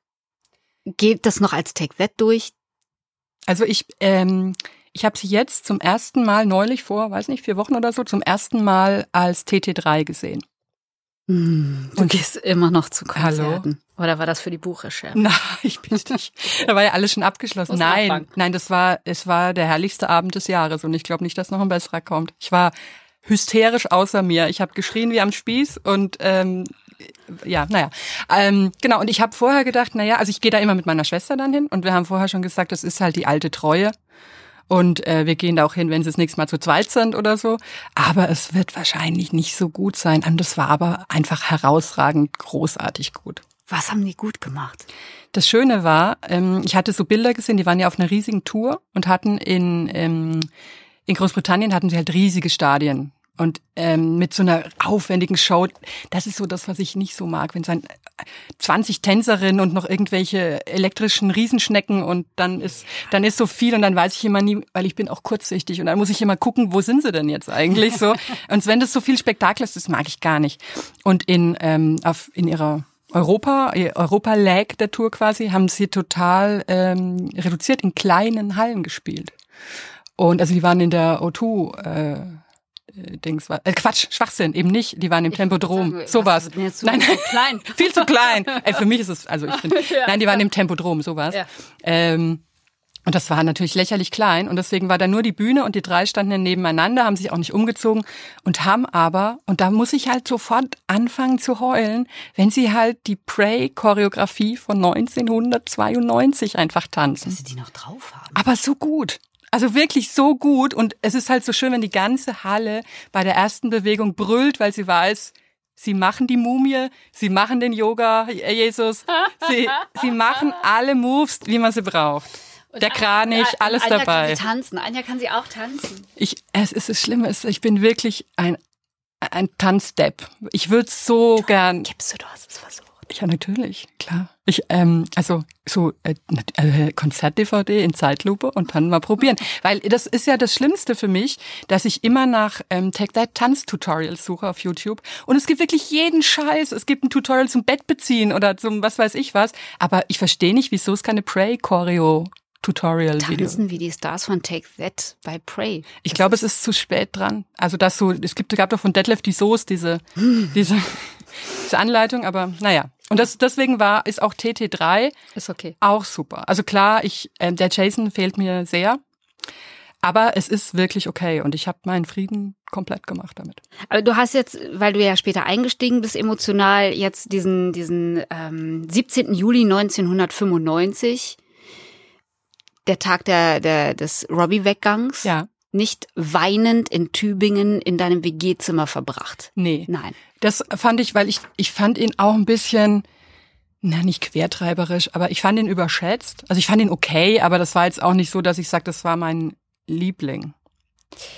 Geht 0.85 1.25
das 1.27 1.41
noch 1.41 1.53
als 1.53 1.75
Take 1.75 1.97
That 1.97 2.13
durch? 2.17 2.53
Also 3.47 3.65
ich, 3.65 3.87
ähm, 4.01 4.55
ich 4.99 5.05
habe 5.05 5.17
sie 5.17 5.29
jetzt 5.29 5.65
zum 5.65 5.81
ersten 5.81 6.25
Mal 6.25 6.45
neulich 6.45 6.83
vor, 6.83 7.11
weiß 7.11 7.29
nicht, 7.29 7.45
vier 7.45 7.57
Wochen 7.57 7.77
oder 7.77 7.93
so, 7.93 8.03
zum 8.05 8.21
ersten 8.21 8.65
Mal 8.65 9.07
als 9.13 9.47
TT3 9.47 10.05
gesehen. 10.05 10.43
Hm, 11.29 11.91
du 11.95 12.03
Und- 12.03 12.11
gehst 12.11 12.37
immer 12.37 12.71
noch 12.71 12.89
zu 12.89 13.05
Hallo? 13.15 13.37
Konzerten. 13.37 13.81
Oder 13.97 14.19
war 14.19 14.27
das 14.27 14.41
für 14.41 14.51
die 14.51 14.59
Buchrecherche? 14.59 15.13
Na, 15.19 15.31
ich 15.63 15.81
bitte 15.81 16.15
dich. 16.15 16.33
Da 16.67 16.75
war 16.75 16.83
ja 16.83 16.93
alles 16.93 17.13
schon 17.13 17.23
abgeschlossen. 17.23 17.73
Muss 17.73 17.79
Nein, 17.81 18.27
nein, 18.35 18.53
das 18.53 18.71
war, 18.71 18.99
es 19.05 19.27
war 19.27 19.55
der 19.55 19.67
herrlichste 19.67 20.09
Abend 20.09 20.35
des 20.35 20.47
Jahres 20.49 20.83
und 20.85 20.95
ich 20.95 21.03
glaube 21.05 21.23
nicht, 21.23 21.39
dass 21.39 21.51
noch 21.51 21.61
ein 21.61 21.69
besserer 21.69 22.01
kommt. 22.01 22.33
Ich 22.41 22.51
war 22.51 22.73
hysterisch 23.23 23.91
außer 23.91 24.23
mir. 24.23 24.49
Ich 24.49 24.61
habe 24.61 24.73
geschrien 24.75 25.11
wie 25.13 25.21
am 25.21 25.31
Spieß 25.33 25.79
und 25.85 26.17
ähm, 26.21 26.65
ja, 27.45 27.67
naja. 27.69 27.91
Ähm, 28.31 28.73
genau, 28.83 28.99
und 29.01 29.09
ich 29.11 29.21
habe 29.21 29.33
vorher 29.37 29.63
gedacht, 29.65 29.95
naja, 29.95 30.17
also 30.17 30.31
ich 30.31 30.41
gehe 30.41 30.51
da 30.51 30.59
immer 30.59 30.75
mit 30.75 30.87
meiner 30.87 31.05
Schwester 31.05 31.37
dann 31.37 31.53
hin 31.53 31.67
und 31.69 31.85
wir 31.85 31.93
haben 31.93 32.07
vorher 32.07 32.27
schon 32.29 32.43
gesagt, 32.43 32.73
das 32.73 32.83
ist 32.85 33.01
halt 33.01 33.15
die 33.17 33.27
alte 33.27 33.51
Treue. 33.53 33.93
Und 34.69 35.07
äh, 35.07 35.27
wir 35.27 35.35
gehen 35.35 35.57
da 35.57 35.65
auch 35.65 35.75
hin, 35.75 35.91
wenn 35.91 36.03
sie 36.03 36.11
das 36.11 36.19
nächste 36.19 36.39
Mal 36.39 36.47
zu 36.47 36.59
zweit 36.59 36.91
sind 36.91 37.15
oder 37.15 37.37
so. 37.37 37.57
Aber 37.95 38.29
es 38.29 38.55
wird 38.55 38.77
wahrscheinlich 38.77 39.33
nicht 39.33 39.57
so 39.57 39.71
gut 39.71 39.97
sein. 39.97 40.23
Und 40.25 40.37
das 40.37 40.57
war 40.59 40.69
aber 40.69 41.07
einfach 41.09 41.51
herausragend 41.51 42.39
großartig 42.39 43.15
gut. 43.15 43.41
Was 43.67 43.91
haben 43.91 44.05
die 44.05 44.15
gut 44.15 44.41
gemacht? 44.41 44.87
Das 45.33 45.49
Schöne 45.49 45.85
war, 45.85 46.19
ähm, 46.29 46.63
ich 46.65 46.77
hatte 46.77 46.93
so 46.93 47.05
Bilder 47.05 47.35
gesehen, 47.35 47.57
die 47.57 47.67
waren 47.67 47.81
ja 47.81 47.87
auf 47.87 47.99
einer 47.99 48.11
riesigen 48.11 48.45
Tour 48.45 48.81
und 48.95 49.07
hatten 49.07 49.39
in, 49.39 49.91
ähm, 49.93 50.41
in 51.05 51.15
Großbritannien 51.15 51.75
hatten 51.75 51.91
sie 51.91 51.97
halt 51.97 52.13
riesige 52.13 52.51
Stadien. 52.51 53.13
Und 53.37 53.61
ähm, 53.77 54.19
mit 54.19 54.35
so 54.35 54.43
einer 54.43 54.65
aufwendigen 54.85 55.37
Show, 55.37 55.69
das 56.11 56.27
ist 56.27 56.37
so 56.37 56.47
das, 56.47 56.67
was 56.67 56.79
ich 56.79 56.97
nicht 56.97 57.15
so 57.15 57.27
mag, 57.27 57.55
wenn 57.55 57.63
es 57.63 57.69
ein 57.69 57.85
20 58.59 59.03
Tänzerinnen 59.03 59.61
und 59.61 59.73
noch 59.73 59.89
irgendwelche 59.89 60.67
elektrischen 60.67 61.31
Riesenschnecken 61.31 62.03
und 62.03 62.27
dann 62.37 62.61
ist 62.61 62.85
dann 63.11 63.25
ist 63.25 63.37
so 63.37 63.47
viel 63.47 63.75
und 63.75 63.83
dann 63.83 63.97
weiß 63.97 64.17
ich 64.17 64.25
immer 64.25 64.43
nie, 64.43 64.61
weil 64.73 64.87
ich 64.87 64.95
bin 64.95 65.09
auch 65.09 65.23
kurzsichtig 65.23 65.81
und 65.81 65.87
dann 65.87 65.99
muss 65.99 66.11
ich 66.11 66.23
immer 66.23 66.37
gucken, 66.37 66.73
wo 66.73 66.81
sind 66.81 67.03
sie 67.03 67.13
denn 67.13 67.29
jetzt 67.29 67.51
eigentlich 67.51 67.97
so? 67.97 68.15
und 68.49 68.67
wenn 68.67 68.81
das 68.81 68.93
so 68.93 69.01
viel 69.01 69.19
Spektakel 69.19 69.65
ist, 69.65 69.77
das 69.77 69.89
mag 69.89 70.09
ich 70.09 70.21
gar 70.21 70.41
nicht. 70.41 70.63
Und 71.05 71.25
in 71.25 71.57
ähm, 71.61 71.97
auf 72.05 72.31
in 72.35 72.49
ihrer 72.49 72.85
Europa, 73.13 73.73
ihr 73.75 73.97
Europa-Lag 73.97 74.77
der 74.79 74.91
Tour 74.91 75.11
quasi, 75.11 75.49
haben 75.49 75.69
sie 75.69 75.89
total 75.89 76.65
ähm, 76.69 77.31
reduziert 77.35 77.81
in 77.83 77.95
kleinen 77.95 78.57
Hallen 78.57 78.83
gespielt. 78.83 79.33
Und 80.17 80.41
also 80.41 80.53
die 80.53 80.63
waren 80.63 80.81
in 80.81 80.91
der 80.91 81.23
O2 81.23 81.87
äh, 81.87 82.13
äh, 82.13 82.21
Dings 82.95 83.49
war 83.51 83.61
äh, 83.65 83.73
Quatsch, 83.73 84.07
Schwachsinn, 84.11 84.55
eben 84.55 84.71
nicht, 84.71 85.03
die 85.03 85.11
waren 85.11 85.25
im 85.25 85.33
Tempodrom. 85.33 86.03
Sowas. 86.07 86.51
so 86.73 86.87
Nein, 86.87 87.01
klein? 87.01 87.61
viel 87.77 87.93
zu 87.93 88.05
klein. 88.05 88.45
Ey, 88.65 88.75
für 88.75 88.87
mich 88.87 89.01
ist 89.01 89.09
es, 89.09 89.27
also 89.27 89.47
ich 89.47 89.55
finde, 89.57 89.81
Ja, 89.91 90.07
nein, 90.07 90.21
die 90.21 90.27
waren 90.27 90.41
im 90.41 90.51
Tempodrom, 90.51 91.03
sowas. 91.03 91.35
Ja. 91.35 91.47
Ähm, 91.83 92.43
und 93.05 93.15
das 93.15 93.31
war 93.31 93.43
natürlich 93.43 93.75
lächerlich 93.75 94.11
klein 94.11 94.49
und 94.49 94.57
deswegen 94.57 94.91
war 94.91 94.99
da 94.99 95.07
nur 95.07 95.23
die 95.23 95.33
Bühne 95.33 95.65
und 95.65 95.75
die 95.75 95.81
drei 95.81 96.05
standen 96.05 96.31
dann 96.31 96.43
nebeneinander, 96.43 97.05
haben 97.05 97.17
sich 97.17 97.33
auch 97.33 97.39
nicht 97.39 97.55
umgezogen 97.55 98.05
und 98.45 98.67
haben 98.67 98.85
aber, 98.85 99.39
und 99.47 99.63
da 99.63 99.71
muss 99.71 99.95
ich 99.95 100.09
halt 100.09 100.29
sofort 100.29 100.77
anfangen 100.89 101.39
zu 101.39 101.59
heulen, 101.61 102.07
wenn 102.35 102.51
sie 102.51 102.71
halt 102.73 103.07
die 103.07 103.17
Prey-Choreografie 103.17 104.59
von 104.59 104.77
1992 104.77 106.59
einfach 106.59 106.87
tanzen. 106.87 107.31
Dass 107.31 107.39
sie 107.39 107.45
die 107.45 107.55
noch 107.55 107.71
drauf 107.71 108.13
haben. 108.15 108.35
Aber 108.35 108.57
so 108.57 108.75
gut. 108.75 109.21
Also 109.51 109.75
wirklich 109.75 110.13
so 110.13 110.37
gut. 110.37 110.75
Und 110.75 110.97
es 111.03 111.15
ist 111.15 111.31
halt 111.31 111.45
so 111.45 111.53
schön, 111.53 111.73
wenn 111.73 111.81
die 111.81 111.91
ganze 111.91 112.45
Halle 112.45 112.83
bei 113.13 113.25
der 113.25 113.35
ersten 113.35 113.71
Bewegung 113.71 114.15
brüllt, 114.15 114.61
weil 114.61 114.73
sie 114.73 114.87
weiß, 114.87 115.33
sie 115.75 115.95
machen 115.95 116.27
die 116.27 116.37
Mumie, 116.37 116.89
sie 117.13 117.29
machen 117.29 117.61
den 117.61 117.73
Yoga, 117.73 118.29
Jesus, 118.31 119.05
sie, 119.49 119.69
sie 120.01 120.11
machen 120.11 120.53
alle 120.63 120.95
Moves, 120.95 121.41
wie 121.45 121.59
man 121.59 121.73
sie 121.73 121.83
braucht. 121.83 122.29
Der 122.75 122.91
Kranich, 122.91 123.39
Ja, 123.39 123.59
alles 123.61 123.83
Anja 123.85 123.99
dabei. 123.99 124.27
Kann 124.27 124.37
sie 124.37 124.43
tanzen. 124.43 124.79
Anja 124.79 125.03
kann 125.03 125.19
sie 125.19 125.31
auch 125.31 125.47
tanzen. 125.49 126.07
Ich, 126.17 126.37
es 126.53 126.73
ist 126.73 126.89
das 126.89 127.01
Schlimme, 127.01 127.33
ich 127.45 127.61
bin 127.61 127.81
wirklich 127.81 128.27
ein, 128.37 128.59
ein 129.21 129.49
Tanzdepp. 129.57 130.29
Ich 130.53 130.69
würde 130.69 130.91
so 130.91 131.43
gern. 131.47 131.83
Gibst 131.83 132.13
du, 132.13 132.19
du 132.19 132.27
hast 132.27 132.51
es 132.51 132.59
versucht. 132.59 132.88
Ja, 133.13 133.27
natürlich, 133.27 133.89
klar. 133.99 134.29
Ich, 134.45 134.63
ähm, 134.69 135.05
also 135.15 135.45
so 135.67 135.93
äh, 136.03 136.15
äh, 136.57 136.93
Konzert-DVD 136.93 137.83
in 137.83 137.95
Zeitlupe 137.95 138.51
und 138.51 138.75
dann 138.75 138.89
mal 138.89 139.01
probieren. 139.01 139.37
Weil 139.63 139.81
das 139.81 140.07
ist 140.07 140.27
ja 140.27 140.37
das 140.37 140.55
Schlimmste 140.55 140.95
für 140.95 141.09
mich, 141.09 141.39
dass 141.69 141.85
ich 141.85 142.05
immer 142.05 142.27
nach 142.27 142.61
ähm, 142.71 142.93
Take 142.93 143.13
That 143.13 143.35
Tanz-Tutorials 143.35 144.25
suche 144.25 144.49
auf 144.49 144.61
YouTube. 144.61 145.03
Und 145.27 145.37
es 145.37 145.47
gibt 145.47 145.61
wirklich 145.61 145.91
jeden 145.91 146.23
Scheiß. 146.23 146.73
Es 146.73 146.87
gibt 146.87 147.05
ein 147.05 147.11
Tutorial 147.11 147.49
zum 147.49 147.65
Bett 147.65 147.87
beziehen 147.87 148.33
oder 148.33 148.57
zum 148.57 148.83
was 148.83 148.99
weiß 148.99 149.15
ich 149.15 149.35
was. 149.35 149.53
Aber 149.79 150.05
ich 150.09 150.19
verstehe 150.19 150.55
nicht, 150.55 150.71
wieso 150.73 150.93
es 150.93 151.03
keine 151.03 151.23
Pray-Choreo-Tutorial-Video 152.63 153.47
Tanzen 153.47 153.71
wie 153.71 153.79
die 153.79 153.91
Stars 153.91 154.25
von 154.25 154.43
Take 154.43 154.67
That 154.79 155.17
bei 155.25 155.39
Prey. 155.39 155.83
ich 156.03 156.15
glaube, 156.15 156.35
es 156.35 156.43
ist 156.43 156.63
zu 156.63 156.73
spät 156.73 157.11
dran. 157.13 157.45
Also 157.57 157.77
das 157.77 157.99
so, 157.99 158.13
es 158.13 158.35
gibt, 158.35 158.55
gab 158.57 158.71
doch 158.71 158.81
von 158.81 158.93
Detlef 158.93 159.23
die 159.23 159.33
Soße 159.33 159.67
diese, 159.67 159.99
diese, 160.55 160.77
diese 161.65 161.79
Anleitung, 161.79 162.25
aber 162.25 162.53
naja. 162.61 162.91
Und 163.11 163.19
das, 163.19 163.39
deswegen 163.39 163.81
war, 163.81 164.05
ist 164.07 164.21
auch 164.21 164.35
TT3 164.35 165.13
Ist 165.35 165.49
okay. 165.49 165.77
auch 165.81 166.05
super. 166.05 166.49
Also 166.49 166.63
klar, 166.63 167.05
ich, 167.05 167.31
äh, 167.39 167.53
der 167.53 167.71
Jason 167.71 168.11
fehlt 168.11 168.37
mir 168.37 168.67
sehr. 168.67 168.99
Aber 170.01 170.37
es 170.37 170.49
ist 170.49 170.77
wirklich 170.77 171.09
okay 171.09 171.41
und 171.41 171.57
ich 171.57 171.67
habe 171.67 171.79
meinen 171.85 172.05
Frieden 172.05 172.55
komplett 172.71 173.09
gemacht 173.09 173.37
damit. 173.37 173.61
Aber 173.89 174.01
du 174.01 174.15
hast 174.15 174.33
jetzt, 174.33 174.57
weil 174.73 174.93
du 174.93 175.03
ja 175.03 175.17
später 175.17 175.45
eingestiegen 175.45 176.03
bist, 176.03 176.15
emotional 176.15 176.93
jetzt 176.93 177.33
diesen, 177.33 177.73
diesen 177.73 178.23
ähm, 178.31 178.89
17. 178.89 179.35
Juli 179.35 179.63
1995. 179.63 181.37
der 182.89 182.99
Tag 182.99 183.25
der, 183.25 183.61
der 183.61 183.95
des 183.95 184.27
Robbie-Weggangs 184.31 185.23
Ja. 185.25 185.47
nicht 185.73 186.07
weinend 186.15 186.89
in 186.89 187.13
Tübingen 187.13 187.81
in 187.81 187.99
deinem 187.99 188.25
WG-Zimmer 188.25 188.87
verbracht? 188.87 189.53
Nee. 189.55 189.85
Nein. 189.89 190.15
Das 190.41 190.65
fand 190.77 191.01
ich, 191.01 191.15
weil 191.15 191.29
ich, 191.29 191.41
ich 191.57 191.73
fand 191.73 191.99
ihn 191.99 192.13
auch 192.17 192.35
ein 192.35 192.45
bisschen, 192.47 193.03
na, 193.81 194.03
nicht 194.03 194.21
quertreiberisch, 194.23 195.11
aber 195.15 195.31
ich 195.31 195.41
fand 195.41 195.59
ihn 195.59 195.67
überschätzt. 195.69 196.45
Also 196.49 196.59
ich 196.59 196.67
fand 196.67 196.81
ihn 196.83 196.91
okay, 196.91 197.41
aber 197.41 197.59
das 197.59 197.75
war 197.75 197.85
jetzt 197.87 198.03
auch 198.03 198.15
nicht 198.15 198.31
so, 198.31 198.41
dass 198.41 198.59
ich 198.59 198.69
sage, 198.69 198.85
das 198.85 199.05
war 199.05 199.17
mein 199.17 199.55
Liebling. 199.87 200.55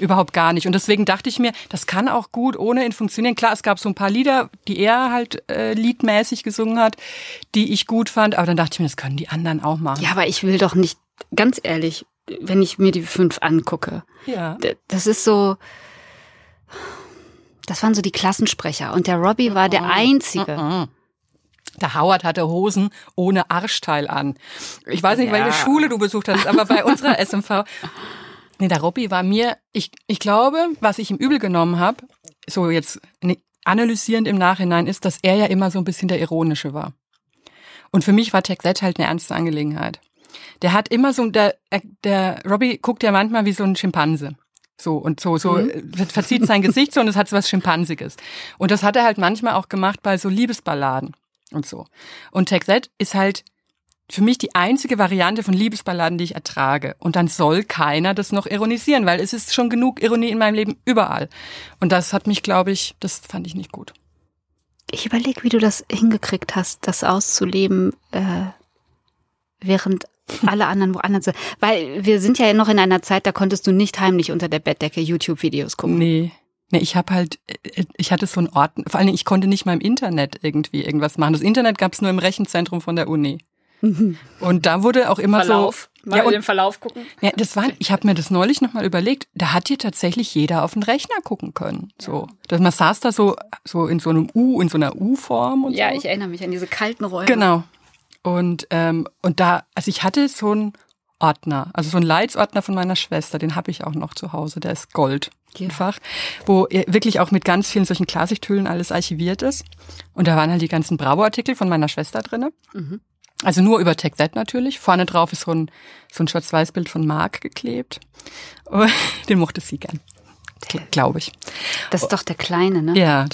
Überhaupt 0.01 0.33
gar 0.33 0.53
nicht. 0.53 0.67
Und 0.67 0.73
deswegen 0.75 1.05
dachte 1.05 1.29
ich 1.31 1.39
mir, 1.39 1.53
das 1.69 1.87
kann 1.87 2.09
auch 2.09 2.33
gut 2.33 2.59
ohne 2.59 2.85
ihn 2.85 2.93
funktionieren. 2.93 3.37
Klar, 3.37 3.53
es 3.53 3.63
gab 3.63 3.79
so 3.79 3.89
ein 3.89 3.95
paar 3.95 4.11
Lieder, 4.11 4.51
die 4.67 4.79
er 4.79 5.13
halt 5.13 5.49
äh, 5.51 5.75
liedmäßig 5.75 6.43
gesungen 6.43 6.79
hat, 6.79 6.97
die 7.55 7.73
ich 7.73 7.87
gut 7.87 8.09
fand, 8.11 8.35
aber 8.35 8.47
dann 8.47 8.57
dachte 8.57 8.75
ich 8.75 8.81
mir, 8.81 8.87
das 8.87 8.97
können 8.97 9.17
die 9.17 9.29
anderen 9.29 9.63
auch 9.63 9.79
machen. 9.79 10.03
Ja, 10.03 10.11
aber 10.11 10.27
ich 10.27 10.43
will 10.43 10.59
doch 10.59 10.75
nicht, 10.75 10.99
ganz 11.35 11.61
ehrlich, 11.63 12.07
wenn 12.41 12.63
ich 12.63 12.79
mir 12.79 12.93
die 12.93 13.03
fünf 13.03 13.39
angucke, 13.41 14.05
Ja. 14.27 14.57
das 14.89 15.07
ist 15.07 15.25
so, 15.25 15.57
das 17.67 17.83
waren 17.83 17.95
so 17.95 18.03
die 18.03 18.13
Klassensprecher 18.13 18.93
und 18.93 19.07
der 19.07 19.17
Robbie 19.17 19.55
war 19.55 19.69
der 19.69 19.85
Einzige. 19.85 20.89
Der 21.81 21.95
Howard 21.95 22.25
hatte 22.25 22.49
Hosen 22.49 22.91
ohne 23.15 23.49
Arschteil 23.51 24.09
an. 24.09 24.35
Ich 24.87 25.03
weiß 25.03 25.19
nicht, 25.19 25.29
Ja. 25.29 25.33
welche 25.33 25.53
Schule 25.53 25.89
du 25.89 25.99
besucht 25.99 26.29
hast, 26.29 26.47
aber 26.47 26.65
bei 26.65 26.85
unserer 26.85 27.19
SMV. 27.25 27.65
Nee, 28.59 28.69
der 28.69 28.81
Robby 28.81 29.11
war 29.11 29.23
mir, 29.23 29.57
ich, 29.73 29.91
ich 30.07 30.19
glaube, 30.19 30.59
was 30.81 30.99
ich 30.99 31.11
ihm 31.11 31.17
übel 31.17 31.39
genommen 31.39 31.79
habe, 31.79 32.05
so 32.49 32.69
jetzt 32.71 33.01
ne- 33.23 33.39
analysierend 33.65 34.27
im 34.29 34.37
Nachhinein, 34.37 34.87
ist, 34.87 35.05
dass 35.05 35.19
er 35.23 35.35
ja 35.37 35.47
immer 35.47 35.71
so 35.71 35.79
ein 35.79 35.85
bisschen 35.85 36.09
der 36.09 36.21
Ironische 36.21 36.75
war. 36.75 36.93
Und 37.91 38.05
für 38.05 38.13
mich 38.13 38.33
war 38.33 38.43
Tech 38.43 38.59
Z 38.63 38.83
halt 38.83 38.99
eine 38.99 39.09
ernste 39.09 39.35
Angelegenheit. 39.35 40.01
Der 40.63 40.73
hat 40.73 40.89
immer 40.89 41.13
so, 41.13 41.27
der, 41.31 41.57
er- 41.71 41.83
der 42.05 42.43
Robbie 42.49 42.79
guckt 42.79 43.03
ja 43.03 43.13
manchmal 43.13 43.45
wie 43.45 43.53
so 43.53 43.65
ein 43.65 43.77
Schimpanse. 43.77 44.35
So 44.81 44.97
und 44.97 45.21
so, 45.21 45.37
so 45.37 45.59
äh, 45.59 45.83
verzieht 46.07 46.47
sein 46.47 46.63
Gesicht 46.63 46.95
so 46.95 47.01
und 47.01 47.09
es 47.09 47.17
hat 47.17 47.29
so 47.29 47.37
was 47.37 47.49
Schimpansiges. 47.49 48.17
Und 48.59 48.71
das 48.71 48.83
hat 48.83 48.97
er 48.97 49.05
halt 49.05 49.19
manchmal 49.19 49.55
auch 49.55 49.69
gemacht 49.69 50.01
bei 50.03 50.17
so 50.17 50.29
Liebesballaden 50.31 51.15
und 51.53 51.67
so. 51.67 51.87
Und 52.31 52.49
Tech 52.49 52.65
Z 52.65 52.91
ist 52.99 53.15
halt 53.15 53.45
für 54.11 54.23
mich 54.23 54.39
die 54.39 54.55
einzige 54.55 54.99
Variante 54.99 55.43
von 55.43 55.55
Liebesballaden, 55.55 56.19
die 56.19 56.25
ich 56.25 56.35
ertrage. 56.35 56.97
Und 56.99 57.15
dann 57.15 57.29
soll 57.29 57.63
keiner 57.63 58.13
das 58.15 58.33
noch 58.33 58.47
ironisieren, 58.47 59.07
weil 59.07 59.21
es 59.21 59.33
ist 59.33 59.55
schon 59.55 59.71
genug 59.71 60.03
Ironie 60.03 60.31
in 60.31 60.39
meinem 60.39 60.55
Leben 60.55 60.79
überall. 60.85 61.29
Und 61.79 61.93
das 61.93 62.13
hat 62.13 62.27
mich, 62.27 62.43
glaube 62.43 62.73
ich, 62.73 62.97
das 63.01 63.19
fand 63.19 63.47
ich 63.47 63.55
nicht 63.55 63.71
gut. 63.71 63.93
Ich 64.91 65.07
überlege, 65.07 65.45
wie 65.45 65.49
du 65.51 65.59
das 65.59 65.85
hingekriegt 65.93 66.57
hast, 66.57 66.89
das 66.89 67.05
auszuleben, 67.05 67.93
äh, 68.11 68.47
während 69.63 70.05
alle 70.47 70.67
anderen 70.67 70.95
woanders 70.95 71.25
sind. 71.25 71.37
Weil 71.59 72.05
wir 72.05 72.21
sind 72.21 72.39
ja 72.39 72.53
noch 72.53 72.69
in 72.69 72.79
einer 72.79 73.03
Zeit, 73.03 73.27
da 73.27 73.33
konntest 73.33 73.67
du 73.67 73.73
nicht 73.73 73.99
heimlich 74.01 74.31
unter 74.31 74.49
der 74.49 74.61
Bettdecke 74.61 75.01
YouTube-Videos 75.01 75.77
gucken. 75.77 75.99
Nee. 75.99 76.33
Nee, 76.73 76.79
ich 76.79 76.95
habe 76.95 77.13
halt, 77.13 77.41
äh, 77.49 77.83
ich 77.97 78.13
hatte 78.13 78.27
so 78.29 78.39
einen 78.39 78.49
Ort, 78.51 78.73
vor 78.87 78.99
allen 78.99 79.07
Dingen, 79.09 79.17
ich 79.17 79.25
konnte 79.25 79.49
nicht 79.49 79.67
mal 79.67 79.73
im 79.73 79.81
Internet 79.81 80.39
irgendwie 80.43 80.85
irgendwas 80.85 81.19
machen. 81.19 81.33
Das 81.33 81.43
Internet 81.43 81.79
gab 81.79 81.95
es 81.95 82.01
nur 82.01 82.11
im 82.11 82.21
Rechenzentrum 82.21 82.81
von 82.81 82.95
der 82.95 83.09
Uni. 83.09 83.39
Und 84.41 84.67
da 84.67 84.83
wurde 84.85 85.11
auch 85.11 85.19
immer 85.19 85.39
Verlauf. 85.41 85.89
so. 86.05 86.11
Mal 86.11 86.17
Ja, 86.17 86.23
in 86.23 86.27
und, 86.29 86.33
den 86.35 86.43
Verlauf 86.43 86.81
gucken. 86.81 87.03
ja, 87.21 87.31
das 87.37 87.57
war, 87.57 87.65
ich 87.79 87.91
habe 87.91 88.07
mir 88.07 88.15
das 88.15 88.31
neulich 88.31 88.61
nochmal 88.63 88.85
überlegt, 88.87 89.27
da 89.35 89.53
hat 89.53 89.69
hier 89.69 89.77
tatsächlich 89.79 90.35
jeder 90.35 90.65
auf 90.65 90.73
den 90.75 90.83
Rechner 90.83 91.17
gucken 91.25 91.53
können. 91.55 91.93
So. 92.01 92.27
Dass 92.49 92.61
man 92.61 92.73
saß 92.73 93.01
da 93.01 93.11
so, 93.13 93.37
so 93.65 93.87
in 93.87 93.99
so 93.99 94.09
einem 94.11 94.29
U, 94.35 94.61
in 94.63 94.69
so 94.69 94.77
einer 94.79 94.95
U-Form 94.97 95.65
und 95.65 95.75
Ja, 95.75 95.91
so. 95.91 95.97
ich 95.99 96.05
erinnere 96.07 96.29
mich 96.29 96.43
an 96.45 96.51
diese 96.53 96.67
kalten 96.67 97.05
Räume. 97.05 97.27
Genau. 97.27 97.65
Und, 98.23 98.67
ähm, 98.71 99.07
und 99.23 99.41
da, 99.41 99.65
also 99.75 99.89
ich 99.89 100.03
hatte 100.03 100.29
so 100.29 100.53
einen 100.53 100.73
Ordner, 101.19 101.71
also 101.75 101.91
so 101.91 101.97
einen 101.97 102.07
Leitsordner 102.07 102.63
von 102.63 102.75
meiner 102.75 102.97
Schwester, 102.97 103.39
den 103.39 103.55
habe 103.55 103.71
ich 103.71 103.85
auch 103.85 103.95
noch 103.95 104.15
zu 104.15 104.33
Hause, 104.33 104.61
der 104.61 104.73
ist 104.73 104.93
Gold. 104.93 105.31
Ja. 105.57 105.67
Einfach, 105.67 105.99
wo 106.47 106.69
wirklich 106.71 107.19
auch 107.19 107.33
mit 107.33 107.45
ganz 107.45 107.69
vielen 107.71 107.85
solchen 107.85 108.07
Klarsichthüllen 108.07 108.69
alles 108.69 108.93
archiviert 108.93 109.43
ist. 109.43 109.65
Und 110.15 110.29
da 110.29 110.37
waren 110.37 110.51
halt 110.51 110.63
die 110.63 110.69
ganzen 110.69 110.97
Bravo-Artikel 110.97 111.57
von 111.57 111.69
meiner 111.69 111.89
Schwester 111.89 112.23
drinne. 112.23 112.53
Mhm. 112.73 113.01
Also 113.43 113.61
nur 113.63 113.81
über 113.81 113.97
TechZ 113.97 114.35
natürlich. 114.35 114.79
Vorne 114.79 115.07
drauf 115.07 115.33
ist 115.33 115.43
so 115.43 115.53
ein, 115.53 115.71
so 116.13 116.23
ein 116.23 116.29
Schwarz-Weiß-Bild 116.29 116.89
von 116.89 117.07
Marc 117.07 117.41
geklebt. 117.41 118.01
Den 119.29 119.39
mochte 119.39 119.61
sie 119.61 119.79
gern. 119.79 119.99
Glaube 120.91 121.19
ich. 121.19 121.33
Das 121.91 122.03
ist 122.03 122.13
doch 122.13 122.23
der 122.23 122.37
Kleine, 122.37 122.83
ne? 122.83 122.99
Ja, 122.99 123.27